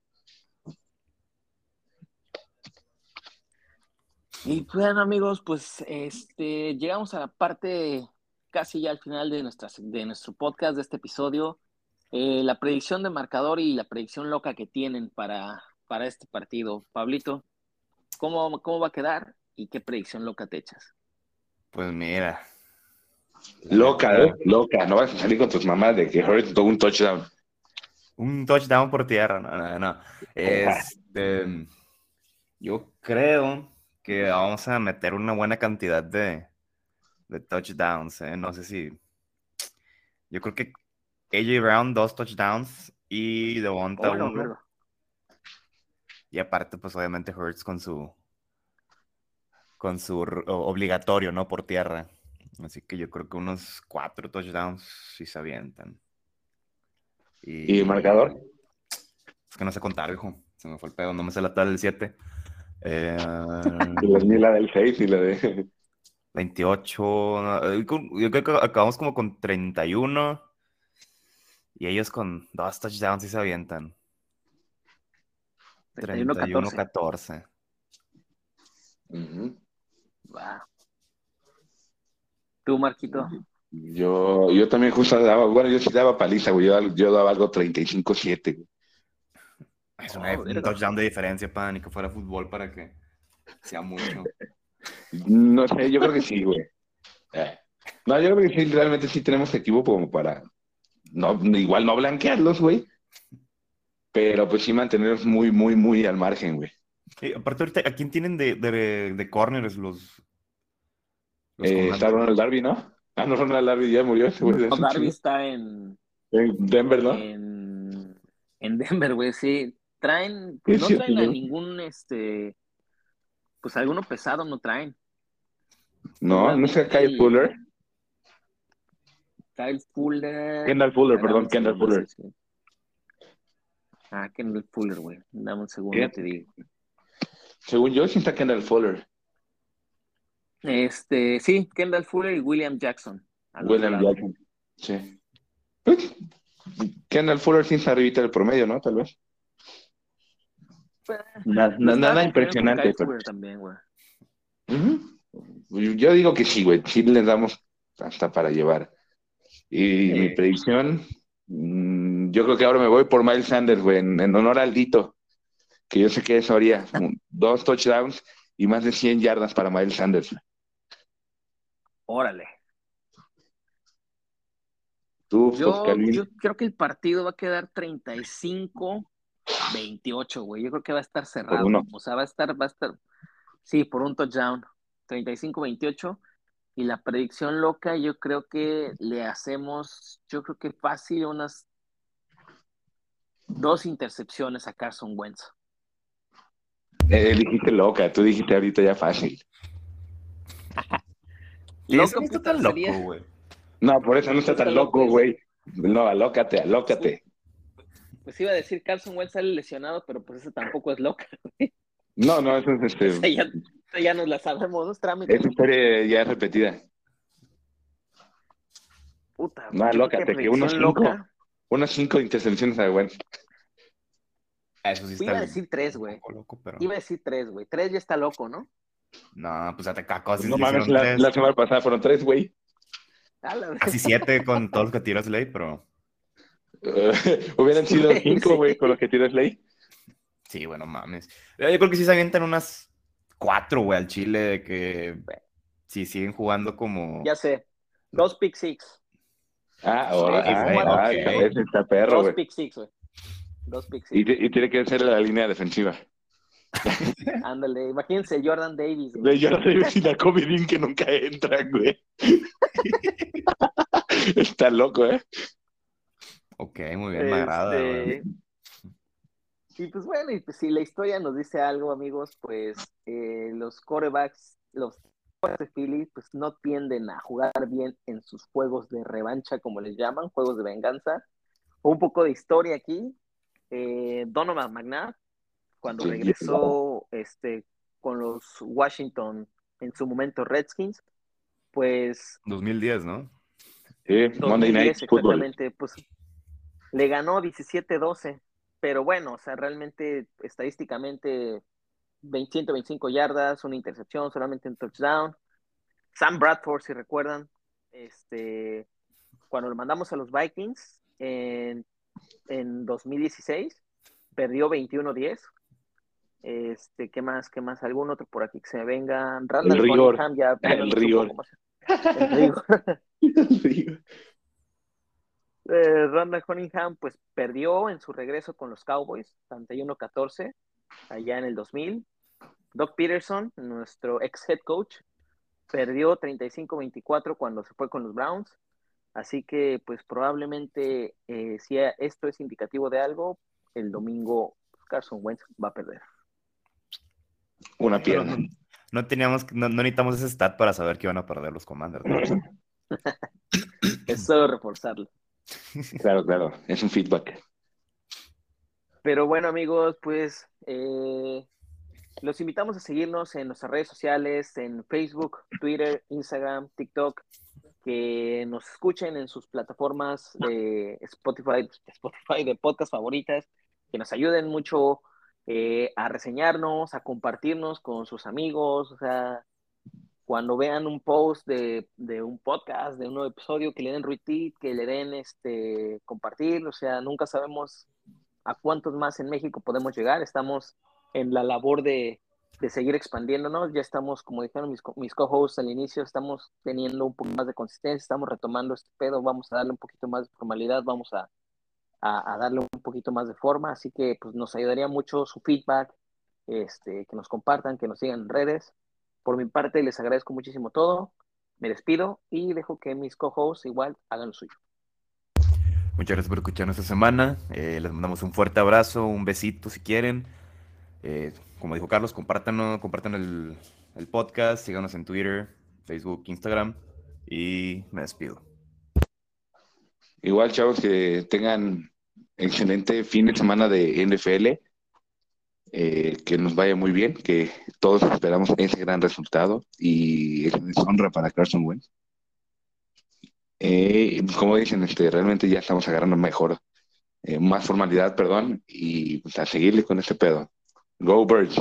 Y 4.45 4.67
bueno, 4.73 5.01
amigos, 5.01 5.41
pues 5.41 5.85
este 5.87 6.75
llegamos 6.75 7.15
a 7.15 7.21
la 7.21 7.29
parte 7.29 8.09
casi 8.51 8.81
ya 8.81 8.91
al 8.91 8.99
final 8.99 9.31
de, 9.31 9.43
nuestra, 9.43 9.69
de 9.79 10.07
nuestro 10.07 10.33
podcast, 10.33 10.77
de 10.77 10.83
este 10.83 10.97
episodio. 10.97 11.61
Eh, 12.11 12.43
la 12.45 12.59
predicción 12.59 13.03
de 13.03 13.11
marcador 13.11 13.61
y 13.61 13.75
la 13.75 13.85
predicción 13.85 14.31
loca 14.31 14.55
que 14.55 14.67
tienen 14.67 15.11
para, 15.11 15.63
para 15.87 16.07
este 16.07 16.27
partido. 16.27 16.87
Pablito, 16.93 17.45
¿cómo, 18.19 18.61
¿cómo 18.63 18.81
va 18.81 18.89
a 18.89 18.93
quedar 18.93 19.35
y 19.57 19.69
qué 19.69 19.81
predicción 19.81 20.25
loca 20.25 20.47
te 20.47 20.59
echas? 20.59 20.95
Pues 21.73 21.91
mira. 21.91 22.47
Loca, 23.71 24.23
¿eh? 24.23 24.35
Loca. 24.45 24.87
No 24.87 24.97
vas 24.97 25.15
a 25.15 25.19
salir 25.19 25.39
con 25.39 25.49
tus 25.49 25.65
mamás 25.65 25.97
de 25.97 26.09
que 26.09 26.23
Hurts 26.23 26.53
tuvo 26.53 26.69
un 26.69 26.79
touchdown. 26.79 27.25
Un 28.17 28.45
touchdown 28.47 28.91
por 28.91 29.07
tierra, 29.07 29.41
no, 29.41 29.57
no, 29.57 29.79
no. 29.79 30.01
Este, 30.35 31.67
yo 32.61 32.93
creo 33.01 33.75
que 34.03 34.25
vamos 34.25 34.69
a 34.69 34.79
meter 34.79 35.15
una 35.15 35.33
buena 35.33 35.57
cantidad 35.57 36.05
de, 36.05 36.47
de 37.29 37.41
touchdowns, 37.41 38.21
¿eh? 38.21 38.37
No 38.37 38.53
sé 38.53 38.65
si. 38.65 38.91
Yo 40.29 40.41
creo 40.43 40.55
que 40.55 40.73
AJ 41.33 41.63
Brown, 41.63 41.95
dos 41.95 42.15
touchdowns 42.15 42.93
y 43.09 43.61
Devonta 43.61 44.11
Oh, 44.11 44.15
no, 44.15 44.27
uno. 44.27 44.59
Y 46.31 46.39
aparte, 46.39 46.77
pues 46.77 46.95
obviamente 46.95 47.35
Hurts 47.35 47.65
con 47.65 47.81
su 47.81 48.15
con 49.83 49.99
su 49.99 50.21
obligatorio, 50.21 51.33
¿no? 51.33 51.49
Por 51.49 51.65
tierra. 51.65 52.07
Así 52.63 52.83
que 52.83 52.97
yo 52.97 53.11
creo 53.11 53.29
que 53.29 53.37
unos 53.37 53.83
cuatro 53.89 54.31
touchdowns 54.31 54.81
sí 55.17 55.27
se 55.27 55.41
avientan. 55.41 55.99
¿Y 57.43 57.83
marcador? 57.83 58.41
Es 58.89 59.57
que 59.59 59.65
no 59.65 59.73
sé 59.73 59.81
contar, 59.81 60.13
hijo. 60.13 60.41
Se 60.55 60.69
me 60.69 60.79
fue 60.79 60.91
el 60.91 60.95
pedo, 60.95 61.13
no 61.13 61.25
me 61.25 61.33
sé 61.33 61.43
la 61.43 61.53
tabla 61.53 61.71
del 61.71 61.81
7. 61.81 62.15
Eh, 62.83 63.17
Ni 64.25 64.39
la 64.39 64.53
del 64.53 64.71
6 64.73 65.01
y 65.01 65.07
la 65.09 65.17
de. 65.17 65.67
28. 66.35 67.73
eh, 67.73 67.85
Yo 67.89 68.31
creo 68.31 68.45
que 68.45 68.53
acabamos 68.53 68.97
como 68.97 69.13
con 69.15 69.41
31. 69.41 70.41
Y 71.75 71.89
ellos 71.89 72.09
con 72.09 72.47
dos 72.53 72.79
touchdowns 72.79 73.25
sí 73.25 73.29
se 73.29 73.37
avientan. 73.37 73.97
31-14. 75.97 76.87
31-14. 76.93 77.47
Ujú. 79.09 79.62
Va. 80.35 80.67
Tú, 82.65 82.79
Marquito. 82.79 83.29
Yo, 83.71 84.51
yo 84.51 84.69
también 84.69 84.93
justo 84.93 85.19
daba, 85.21 85.47
bueno, 85.47 85.69
yo 85.71 85.79
sí 85.79 85.91
daba 85.93 86.17
paliza, 86.19 86.51
güey. 86.51 86.67
Yo, 86.67 86.95
yo 86.95 87.13
daba 87.13 87.31
algo 87.31 87.51
35-7. 87.51 88.55
güey. 88.55 88.69
Es 89.99 90.17
Oh, 90.17 90.21
una- 90.21 90.39
un 90.39 90.45
verga. 90.45 90.63
touchdown 90.63 90.97
de 90.97 91.03
diferencia, 91.05 91.53
para 91.53 91.73
ni 91.73 91.81
que 91.81 91.91
fuera 91.91 92.11
fútbol 92.11 92.49
para 92.49 92.71
que 92.73 92.93
sea 93.63 93.83
mucho. 93.83 94.25
No 95.27 95.69
sé, 95.69 95.93
yo 95.93 96.01
creo 96.01 96.13
que 96.13 96.21
sí, 96.23 96.43
güey. 96.43 96.59
Eh. 97.35 97.57
No, 98.07 98.19
yo 98.21 98.35
creo 98.35 98.49
que 98.49 98.55
sí, 98.55 98.65
realmente 98.73 99.07
sí 99.07 99.21
tenemos 99.23 99.55
equipo 99.55 99.85
como 99.85 100.11
para. 100.11 100.43
No, 101.13 101.39
igual 101.57 101.87
no 101.87 101.95
blanquearlos, 101.95 102.61
güey. 102.61 102.85
Pero 104.11 104.49
pues 104.49 104.65
sí 104.65 104.73
mantenerlos 104.73 105.25
muy, 105.25 105.53
muy, 105.53 105.77
muy 105.77 106.05
al 106.05 106.17
margen, 106.17 106.57
güey. 106.57 106.73
Y 107.21 107.33
aparte, 107.35 107.63
ahorita, 107.63 107.81
¿a 107.89 107.95
quién 107.95 108.11
tienen 108.11 108.37
de, 108.37 108.55
de, 108.55 109.15
de 109.15 109.31
corners 109.31 109.77
los. 109.77 110.23
los 111.59 111.71
Eh, 111.71 111.91
está 111.91 112.09
Ronald 112.09 112.37
Darby, 112.39 112.63
¿no? 112.63 112.93
Ah, 113.17 113.27
no, 113.27 113.37
Ronald 113.37 113.67
Darby 113.67 113.91
ya 113.93 114.03
murió 114.03 114.27
ese 114.27 114.43
güey. 114.45 114.69
No, 114.69 114.77
Darby 114.77 115.09
está 115.09 115.47
en. 115.47 115.99
En 116.31 116.57
Denver, 116.59 117.03
¿no? 117.03 117.15
en, 117.15 118.19
en 118.61 118.79
Denver, 118.79 119.15
güey, 119.15 119.33
sí. 119.33 119.77
Traen, 119.99 120.61
pues 120.65 120.81
no 120.81 120.89
traen 120.89 121.19
a 121.19 121.27
ningún, 121.27 121.79
este, 121.79 122.57
pues 123.61 123.77
alguno 123.77 124.03
pesado 124.03 124.45
no 124.45 124.59
traen. 124.59 124.97
No, 126.21 126.57
no 126.57 126.67
sé, 126.67 126.89
Kyle. 126.89 127.17
Fuller. 127.17 127.55
Kyle 129.55 129.81
Fuller. 129.93 130.67
Kendall 130.67 130.93
Fuller, 130.93 131.21
perdón, 131.21 131.47
Kendall 131.49 131.79
Fuller. 131.79 132.07
Ah, 134.11 134.29
Kendall 134.35 134.65
Fuller, 134.73 134.99
güey. 134.99 135.19
Dame 135.31 135.63
un 135.63 135.69
segundo, 135.69 135.97
¿Qué? 135.97 136.09
te 136.09 136.23
digo. 136.23 136.53
Según 137.67 137.93
yo, 137.93 138.07
sí 138.09 138.19
está 138.19 138.35
Kendall 138.35 138.63
Fuller. 138.63 139.07
Este, 140.63 141.41
sí, 141.41 141.69
Kendall 141.75 142.05
Fuller 142.05 142.37
y 142.37 142.41
William 142.41 142.79
Jackson. 142.79 143.25
William. 143.65 144.01
Jackson. 144.03 144.39
Sí. 144.77 145.21
Pues, 145.83 146.15
Kendall 147.09 147.39
Fuller 147.39 147.65
sí 147.65 147.75
está 147.77 147.93
arribita 147.93 148.21
del 148.21 148.31
promedio, 148.31 148.67
¿no? 148.67 148.81
Tal 148.81 148.95
vez. 148.97 149.19
Pues, 151.05 151.19
Nada, 151.45 151.75
Estaba 151.75 151.97
nada 151.97 152.15
con 152.15 152.25
impresionante. 152.27 152.93
Pero- 152.97 153.19
también, 153.25 153.59
güey. 153.59 153.77
Ujú. 154.69 155.19
Yo 155.97 156.13
digo 156.13 156.35
que 156.35 156.45
sí, 156.45 156.63
güey. 156.63 156.83
Sí 156.87 157.03
les 157.03 157.27
damos 157.27 157.59
hasta 157.99 158.31
para 158.31 158.51
llevar. 158.51 158.93
Y 159.69 160.13
mi 160.13 160.29
predicción, 160.31 161.03
mm, 161.47 162.31
yo 162.31 162.45
creo 162.45 162.57
que 162.57 162.65
ahora 162.65 162.79
me 162.79 162.89
voy 162.89 163.05
por 163.05 163.25
Miles 163.25 163.47
Sanders, 163.47 163.81
güey, 163.83 163.99
en, 163.99 164.21
en 164.21 164.35
honor 164.35 164.59
al 164.59 164.73
Dito, 164.75 165.17
que 165.89 166.01
yo 166.01 166.09
sé 166.09 166.23
que 166.23 166.39
eso 166.39 166.55
haría 166.55 166.85
un- 167.01 167.21
dos 167.43 167.65
touchdowns 167.65 168.23
y 168.57 168.69
más 168.69 168.85
de 168.85 168.93
100 168.93 169.21
yardas 169.21 169.53
para 169.53 169.69
Miles 169.69 169.97
Sanders. 169.97 170.35
Órale. 172.07 172.47
Tú, 175.29 175.53
Yo, 175.55 175.83
creo 176.39 176.57
que 176.57 176.67
el 176.67 176.75
partido 176.75 177.25
va 177.25 177.31
a 177.31 177.37
quedar 177.37 177.71
35-28, 177.73 180.43
güey. 180.43 180.63
Yo 180.63 180.71
creo 180.71 180.83
que 180.83 180.93
va 180.93 180.99
a 180.99 181.03
estar 181.03 181.27
cerrado. 181.27 181.67
O 181.93 182.01
sea, 182.01 182.15
va 182.15 182.21
a 182.21 182.25
estar, 182.25 182.61
va 182.61 182.67
a 182.67 182.69
estar, 182.69 182.99
sí, 183.63 183.85
por 183.85 184.03
un 184.03 184.15
touchdown. 184.15 184.63
35-28. 185.09 186.21
Y 186.75 186.85
la 186.85 187.03
predicción 187.03 187.61
loca, 187.61 187.97
yo 187.97 188.19
creo 188.19 188.47
que 188.47 188.95
le 188.99 189.25
hacemos, 189.25 190.23
yo 190.29 190.43
creo 190.43 190.57
que 190.57 190.73
fácil 190.73 191.27
unas 191.27 191.67
dos 193.47 193.87
intercepciones 193.87 194.69
a 194.69 194.73
Carson 194.73 195.13
Wentz. 195.17 195.53
Eh, 197.11 197.35
dijiste 197.37 197.71
loca, 197.71 198.13
tú 198.13 198.23
dijiste 198.23 198.55
ahorita 198.55 198.83
ya 198.83 198.95
fácil. 198.95 199.41
Loco, 201.89 201.97
no 201.97 202.05
está 202.05 202.21
puta, 202.21 202.43
tan 202.43 202.63
loco, 202.63 202.75
sería- 202.77 202.99
güey. 202.99 203.21
No, 203.81 204.01
por 204.01 204.17
eso 204.17 204.33
no 204.33 204.39
está 204.39 204.55
tan 204.57 204.75
loco 204.75 205.07
güey. 205.07 205.37
No, 205.75 206.07
alócate, 206.07 206.61
alócate. 206.61 207.23
Pues 208.25 208.41
iba 208.41 208.51
a 208.53 208.55
decir 208.55 208.83
Carson 208.83 209.17
Wentz 209.17 209.33
sale 209.33 209.49
lesionado, 209.55 210.05
pero 210.07 210.23
pues 210.25 210.43
eso 210.43 210.53
tampoco 210.53 210.93
es 210.93 211.01
loca. 211.01 211.27
No, 212.15 212.41
no, 212.41 212.57
eso 212.57 212.71
es 212.73 212.83
este. 212.95 213.07
Esa 213.09 213.29
ya, 213.29 213.51
ya 214.01 214.15
nos 214.15 214.29
la 214.29 214.39
sabemos, 214.39 214.87
¿no? 214.87 214.93
Es 214.93 215.01
trámite. 215.01 215.35
Esa 215.37 215.49
historia 215.49 216.05
ya 216.07 216.23
es 216.23 216.29
repetida. 216.29 216.81
Puta, 219.37 219.69
No, 219.73 219.85
yo 219.87 219.91
creo 219.91 219.93
lócate, 220.21 220.37
que 220.37 220.49
unos 220.49 220.73
cinco. 220.73 220.85
loca. 220.85 221.29
Unas 221.69 221.91
cinco 221.91 222.21
intercepciones 222.21 222.79
a 222.79 222.91
Wentz. 222.91 223.17
Eso 224.83 225.07
sí 225.07 225.15
está 225.15 225.25
Iba 225.25 225.39
a 225.39 225.41
decir 225.43 225.69
tres, 225.71 225.97
güey. 225.97 226.21
loco, 226.33 226.61
pero... 226.63 226.79
Iba 226.81 226.93
a 226.93 226.97
decir 226.97 227.21
tres, 227.25 227.49
güey. 227.51 227.67
Tres 227.67 227.93
ya 227.93 227.99
está 227.99 228.17
loco, 228.17 228.49
¿no? 228.49 228.69
No, 229.35 229.73
pues 229.77 229.87
acá 229.87 230.25
casi 230.25 230.49
No 230.49 230.57
mames, 230.57 230.89
la, 230.89 231.33
semana 231.33 231.55
pasada 231.55 231.81
fueron 231.81 232.01
tres, 232.01 232.25
güey. 232.25 232.55
Casi 233.79 233.99
siete 233.99 234.45
con 234.45 234.71
todos 234.71 234.87
los 234.87 234.93
que 234.93 235.01
tiró 235.01 235.23
Slay, 235.23 235.47
pero... 235.47 235.87
Eh, 236.83 237.53
hubieran 237.59 237.87
sido 237.87 238.11
cinco, 238.23 238.51
sí. 238.51 238.57
güey, 238.57 238.77
con 238.77 238.89
los 238.89 238.99
que 238.99 239.09
tiras 239.09 239.33
ley. 239.33 239.65
Sí, 240.49 240.67
bueno, 240.67 240.87
mames. 240.87 241.29
Yo 241.59 241.67
creo 241.79 241.91
que 241.91 241.97
sí 241.97 242.05
se 242.05 242.13
avientan 242.13 242.43
unas 242.43 242.91
cuatro, 243.39 243.83
güey, 243.83 243.99
al 243.99 244.07
Chile, 244.07 244.39
de 244.39 244.63
que 244.63 245.23
si 245.87 246.07
siguen 246.07 246.33
jugando 246.33 246.77
como... 246.77 247.23
Ya 247.25 247.37
sé. 247.37 247.67
Dos 248.11 248.37
pick 248.37 248.57
six. 248.57 249.01
Ah, 249.83 250.11
ahora, 250.11 250.43
Sí, 250.43 250.49
sí, 250.49 250.55
ah, 250.55 250.69
sí, 250.69 250.79
ah, 250.79 251.37
ok. 251.37 251.43
ese 251.43 251.61
está 251.61 251.87
perro, 251.87 252.13
Dos 252.13 252.23
güey. 252.23 252.35
pick 252.35 252.51
six, 252.51 252.77
güey. 252.77 252.89
Dos 253.73 253.89
Y, 254.11 254.45
y 254.45 254.51
tiene 254.51 254.69
que 254.69 254.85
ser 254.85 255.01
la 255.01 255.19
línea 255.19 255.49
defensiva. 255.49 255.97
Ándale, 257.45 257.89
imagínense 257.89 258.43
Jordan 258.45 258.77
Davis. 258.77 259.15
güey. 259.15 259.41
De 259.41 259.51
no 259.51 259.63
sé 259.63 259.91
si 259.91 260.01
la 260.03 260.15
Comidín 260.15 260.67
que 260.67 260.79
nunca 260.79 261.07
entran, 261.11 261.71
güey. 261.71 261.99
está 264.37 264.69
loco, 264.69 265.07
¿eh? 265.07 265.23
Ok, 266.59 266.81
muy 266.99 267.13
bien, 267.13 267.27
me 267.27 267.33
agrada, 267.33 267.75
güey. 267.75 268.23
Este, 269.71 269.79
Y 269.79 269.87
pues 269.87 270.05
bueno, 270.05 270.33
y 270.33 270.41
pues 270.41 270.59
si 270.59 270.69
la 270.69 270.83
historia 270.83 271.19
nos 271.19 271.35
dice 271.35 271.59
algo, 271.59 271.93
amigos, 271.93 272.37
pues 272.43 272.77
eh, 273.07 273.53
los 273.55 273.81
corebacks, 273.81 274.59
los 274.75 275.01
de 275.59 275.67
Philly, 275.75 276.05
pues 276.13 276.27
no 276.35 276.53
tienden 276.57 277.09
a 277.09 277.21
jugar 277.21 277.53
bien 277.69 277.97
en 278.05 278.23
sus 278.23 278.45
juegos 278.53 278.91
de 278.91 279.03
revancha, 279.03 279.59
como 279.61 279.81
les 279.81 279.97
llaman, 279.97 280.29
juegos 280.29 280.59
de 280.59 280.63
venganza. 280.63 281.25
Un 281.81 281.99
poco 281.99 282.25
de 282.25 282.33
historia 282.33 282.77
aquí. 282.77 283.17
Eh, 283.75 284.25
Donovan 284.29 284.71
McNabb, 284.71 285.15
cuando 285.81 286.05
Sí, 286.05 286.11
regresó 286.11 287.09
este, 287.11 287.65
con 288.03 288.19
los 288.19 288.45
Washington, 288.61 289.49
en 289.81 289.95
su 289.95 290.07
momento 290.07 290.45
Redskins, 290.45 291.03
pues 291.71 292.39
2010, 292.45 293.05
¿no? 293.07 293.31
Sí, 294.07 294.29
Monday 294.45 294.73
2010 294.73 294.73
Night 294.73 295.09
Football. 295.09 295.43
exactamente, 295.43 295.71
pues 295.71 295.95
le 296.93 297.09
ganó 297.09 297.41
17-12, 297.41 298.43
pero 298.79 299.05
bueno, 299.05 299.35
o 299.35 299.39
sea, 299.39 299.57
realmente 299.57 300.27
estadísticamente 300.43 301.63
20, 302.21 302.53
125 302.53 303.09
yardas, 303.09 303.65
una 303.65 303.77
intercepción, 303.77 304.31
solamente 304.31 304.69
un 304.69 304.77
touchdown. 304.77 305.35
Sam 306.13 306.39
Bradford, 306.39 306.83
si 306.83 306.93
recuerdan, 306.93 307.49
este, 307.91 308.87
cuando 309.49 309.71
lo 309.71 309.77
mandamos 309.77 310.13
a 310.13 310.17
los 310.17 310.31
Vikings 310.31 311.01
en, 311.19 311.87
en 312.49 312.87
2016, 312.87 313.83
perdió 314.35 314.69
21-10. 314.69 315.39
Este, 316.43 317.09
¿qué 317.11 317.23
más? 317.23 317.49
¿Qué 317.49 317.61
más? 317.61 317.83
¿Algún 317.83 318.11
otro 318.11 318.27
por 318.27 318.43
aquí 318.43 318.61
que 318.61 318.69
se 318.69 318.85
venga? 318.85 319.41
Randall 319.47 319.79
El 319.79 319.83
rigor. 319.83 320.17
Cunningham 320.17 320.37
ya 320.37 320.59
El 320.63 320.91
rigor. 320.91 321.29
poco 321.29 321.37
más. 321.37 321.49
El 322.17 322.31
rigor. 322.31 324.03
Eh, 325.65 326.07
Randall 326.09 326.45
Cunningham 326.45 326.97
pues 326.97 327.17
perdió 327.35 327.89
en 327.89 328.01
su 328.01 328.13
regreso 328.13 328.53
con 328.55 328.71
los 328.71 328.85
Cowboys, 328.85 329.33
31-14, 329.49 330.55
allá 331.09 331.39
en 331.39 331.45
el 331.45 331.55
2000. 331.55 332.05
Doc 332.75 332.95
Peterson, 332.97 333.53
nuestro 333.57 334.21
ex 334.23 334.49
head 334.49 334.59
coach, 334.65 334.97
perdió 335.71 336.19
35-24 336.19 337.37
cuando 337.37 337.63
se 337.63 337.75
fue 337.75 337.89
con 337.89 338.03
los 338.03 338.13
Browns. 338.13 338.51
Así 339.15 339.43
que, 339.43 339.81
pues 339.85 340.03
probablemente, 340.05 341.15
eh, 341.29 341.59
si 341.59 341.77
esto 341.79 342.29
es 342.29 342.41
indicativo 342.41 342.89
de 342.89 343.01
algo, 343.01 343.39
el 343.75 343.91
domingo 343.93 344.57
Carson 344.89 345.21
Wentz 345.23 345.43
va 345.63 345.69
a 345.69 345.75
perder. 345.75 346.01
Una 347.79 348.03
pierna. 348.03 348.37
No, 348.91 349.07
teníamos, 349.07 349.51
no, 349.53 349.69
necesitamos 349.69 350.17
ese 350.17 350.29
stat 350.29 350.57
para 350.57 350.73
saber 350.73 350.99
que 350.99 351.07
iban 351.07 351.17
a 351.17 351.27
perder 351.27 351.53
los 351.53 351.65
Commanders. 351.65 352.05
es 354.07 354.25
solo 354.25 354.47
reforzarlo. 354.47 355.09
Claro, 356.01 356.25
claro, 356.25 356.53
es 356.69 356.83
un 356.83 356.91
feedback. 356.91 357.43
Pero 359.03 359.27
bueno, 359.27 359.49
amigos, 359.49 359.97
pues 360.01 360.47
eh, 360.67 361.45
los 362.21 362.41
invitamos 362.41 362.77
a 362.77 362.81
seguirnos 362.81 363.35
en 363.35 363.49
nuestras 363.49 363.71
redes 363.71 363.89
sociales, 363.89 364.57
en 364.57 364.85
Facebook, 364.85 365.39
Twitter, 365.61 366.05
Instagram, 366.09 366.69
TikTok, 366.77 367.23
que 367.83 368.45
nos 368.47 368.69
escuchen 368.69 369.17
en 369.17 369.29
sus 369.29 369.47
plataformas 369.49 370.31
de 370.35 370.99
Spotify, 371.03 371.69
Spotify 371.87 372.45
de 372.45 372.55
podcast 372.55 372.91
favoritas, 372.91 373.49
que 373.91 373.99
nos 373.99 374.13
ayuden 374.13 374.49
mucho 374.49 375.01
eh, 375.47 375.93
a 375.97 376.09
reseñarnos, 376.09 376.95
a 376.95 377.01
compartirnos 377.01 377.81
con 377.81 378.07
sus 378.07 378.27
amigos, 378.27 378.93
o 378.93 378.97
sea, 378.97 379.45
cuando 380.25 380.57
vean 380.57 380.87
un 380.87 381.01
post 381.01 381.47
de, 381.47 381.89
de, 381.97 382.23
un 382.23 382.39
podcast, 382.39 382.99
de 382.99 383.09
un 383.09 383.15
nuevo 383.15 383.31
episodio, 383.31 383.75
que 383.75 383.83
le 383.83 383.93
den 383.93 384.05
retweet, 384.05 384.55
que 384.61 384.75
le 384.75 384.87
den 384.87 385.15
este 385.15 386.01
compartir, 386.05 386.67
o 386.67 386.73
sea, 386.73 387.01
nunca 387.01 387.27
sabemos 387.27 387.89
a 388.45 388.55
cuántos 388.55 388.95
más 388.95 389.21
en 389.21 389.29
México 389.29 389.61
podemos 389.61 389.97
llegar, 389.97 390.23
estamos 390.23 390.77
en 391.13 391.35
la 391.35 391.43
labor 391.43 391.83
de, 391.83 392.21
de 392.63 392.71
seguir 392.71 392.95
expandiéndonos. 392.95 393.73
Ya 393.75 393.81
estamos, 393.81 394.23
como 394.23 394.43
dijeron 394.43 394.71
mis, 394.71 394.81
mis 394.95 395.15
co-hosts 395.15 395.59
al 395.59 395.69
inicio, 395.69 396.05
estamos 396.05 396.53
teniendo 396.63 397.05
un 397.05 397.13
poco 397.13 397.31
más 397.33 397.47
de 397.49 397.55
consistencia, 397.55 398.01
estamos 398.01 398.29
retomando 398.29 398.73
este 398.73 398.89
pedo, 398.97 399.21
vamos 399.21 399.53
a 399.53 399.57
darle 399.57 399.73
un 399.73 399.79
poquito 399.79 400.07
más 400.07 400.29
de 400.29 400.37
formalidad, 400.37 400.85
vamos 400.85 401.13
a, 401.13 401.29
a, 402.01 402.39
darle 402.39 402.61
un 402.61 402.81
poquito 402.81 403.11
más 403.11 403.27
de 403.27 403.35
forma, 403.35 403.73
así 403.73 403.91
que 403.91 404.17
pues 404.21 404.37
nos 404.37 404.55
ayudaría 404.55 404.87
mucho 404.87 405.27
su 405.27 405.41
feedback, 405.41 405.93
este, 406.47 407.05
que 407.07 407.17
nos 407.17 407.27
compartan, 407.27 407.79
que 407.79 407.89
nos 407.89 407.99
sigan 407.99 408.21
en 408.21 408.29
redes. 408.29 408.73
Por 409.25 409.37
mi 409.37 409.47
parte, 409.47 409.83
les 409.83 409.99
agradezco 409.99 410.33
muchísimo 410.33 410.71
todo, 410.71 411.11
me 411.59 411.69
despido 411.69 412.21
y 412.31 412.53
dejo 412.53 412.79
que 412.79 412.95
mis 412.95 413.17
co-hosts 413.17 413.67
igual 413.67 413.97
hagan 414.09 414.29
lo 414.29 414.35
suyo. 414.35 414.55
Muchas 415.97 416.15
gracias 416.15 416.29
por 416.29 416.39
escucharnos 416.39 416.79
esta 416.79 416.89
semana. 416.89 417.39
Eh, 417.51 417.81
les 417.81 417.93
mandamos 417.93 418.23
un 418.23 418.33
fuerte 418.33 418.61
abrazo, 418.61 419.05
un 419.05 419.25
besito 419.25 419.69
si 419.69 419.81
quieren. 419.81 420.27
Eh, 421.03 421.33
como 421.63 421.77
dijo 421.77 421.87
Carlos, 421.87 422.13
compartan 422.13 422.59
el, 423.15 424.09
podcast, 424.09 424.67
síganos 424.67 424.97
en 424.97 425.05
Twitter, 425.05 425.55
Facebook, 425.85 426.25
Instagram 426.27 426.75
y 427.25 427.85
me 427.93 428.01
despido. 428.01 428.43
Igual, 430.23 430.51
chavos, 430.51 430.81
que 430.81 431.25
tengan 431.31 431.93
excelente 432.37 433.05
fin 433.05 433.27
de 433.27 433.37
semana 433.37 433.69
de 433.69 434.03
NFL, 434.05 434.59
eh, 435.71 436.17
que 436.27 436.37
nos 436.37 436.57
vaya 436.57 436.75
muy 436.75 436.91
bien, 436.91 437.15
que 437.15 437.53
todos 437.79 438.03
esperamos 438.03 438.53
ese 438.57 438.81
gran 438.81 439.01
resultado 439.01 439.65
y 439.79 440.49
es 440.49 440.55
honra 440.77 441.11
para 441.11 441.31
Carson 441.31 441.65
Wentz. 441.65 441.89
Eh, 443.61 444.21
como 444.37 444.57
dicen, 444.57 444.83
este, 444.83 445.09
realmente 445.13 445.49
ya 445.49 445.61
estamos 445.61 445.87
agarrando 445.87 446.17
mejor, 446.17 446.59
más 447.39 447.65
formalidad, 447.65 448.17
perdón, 448.17 448.65
y 448.67 449.19
pues, 449.19 449.39
a 449.39 449.47
seguirle 449.47 449.85
con 449.85 450.01
este 450.01 450.17
pedo. 450.17 450.51
Go 451.05 451.25
Birds. 451.25 451.59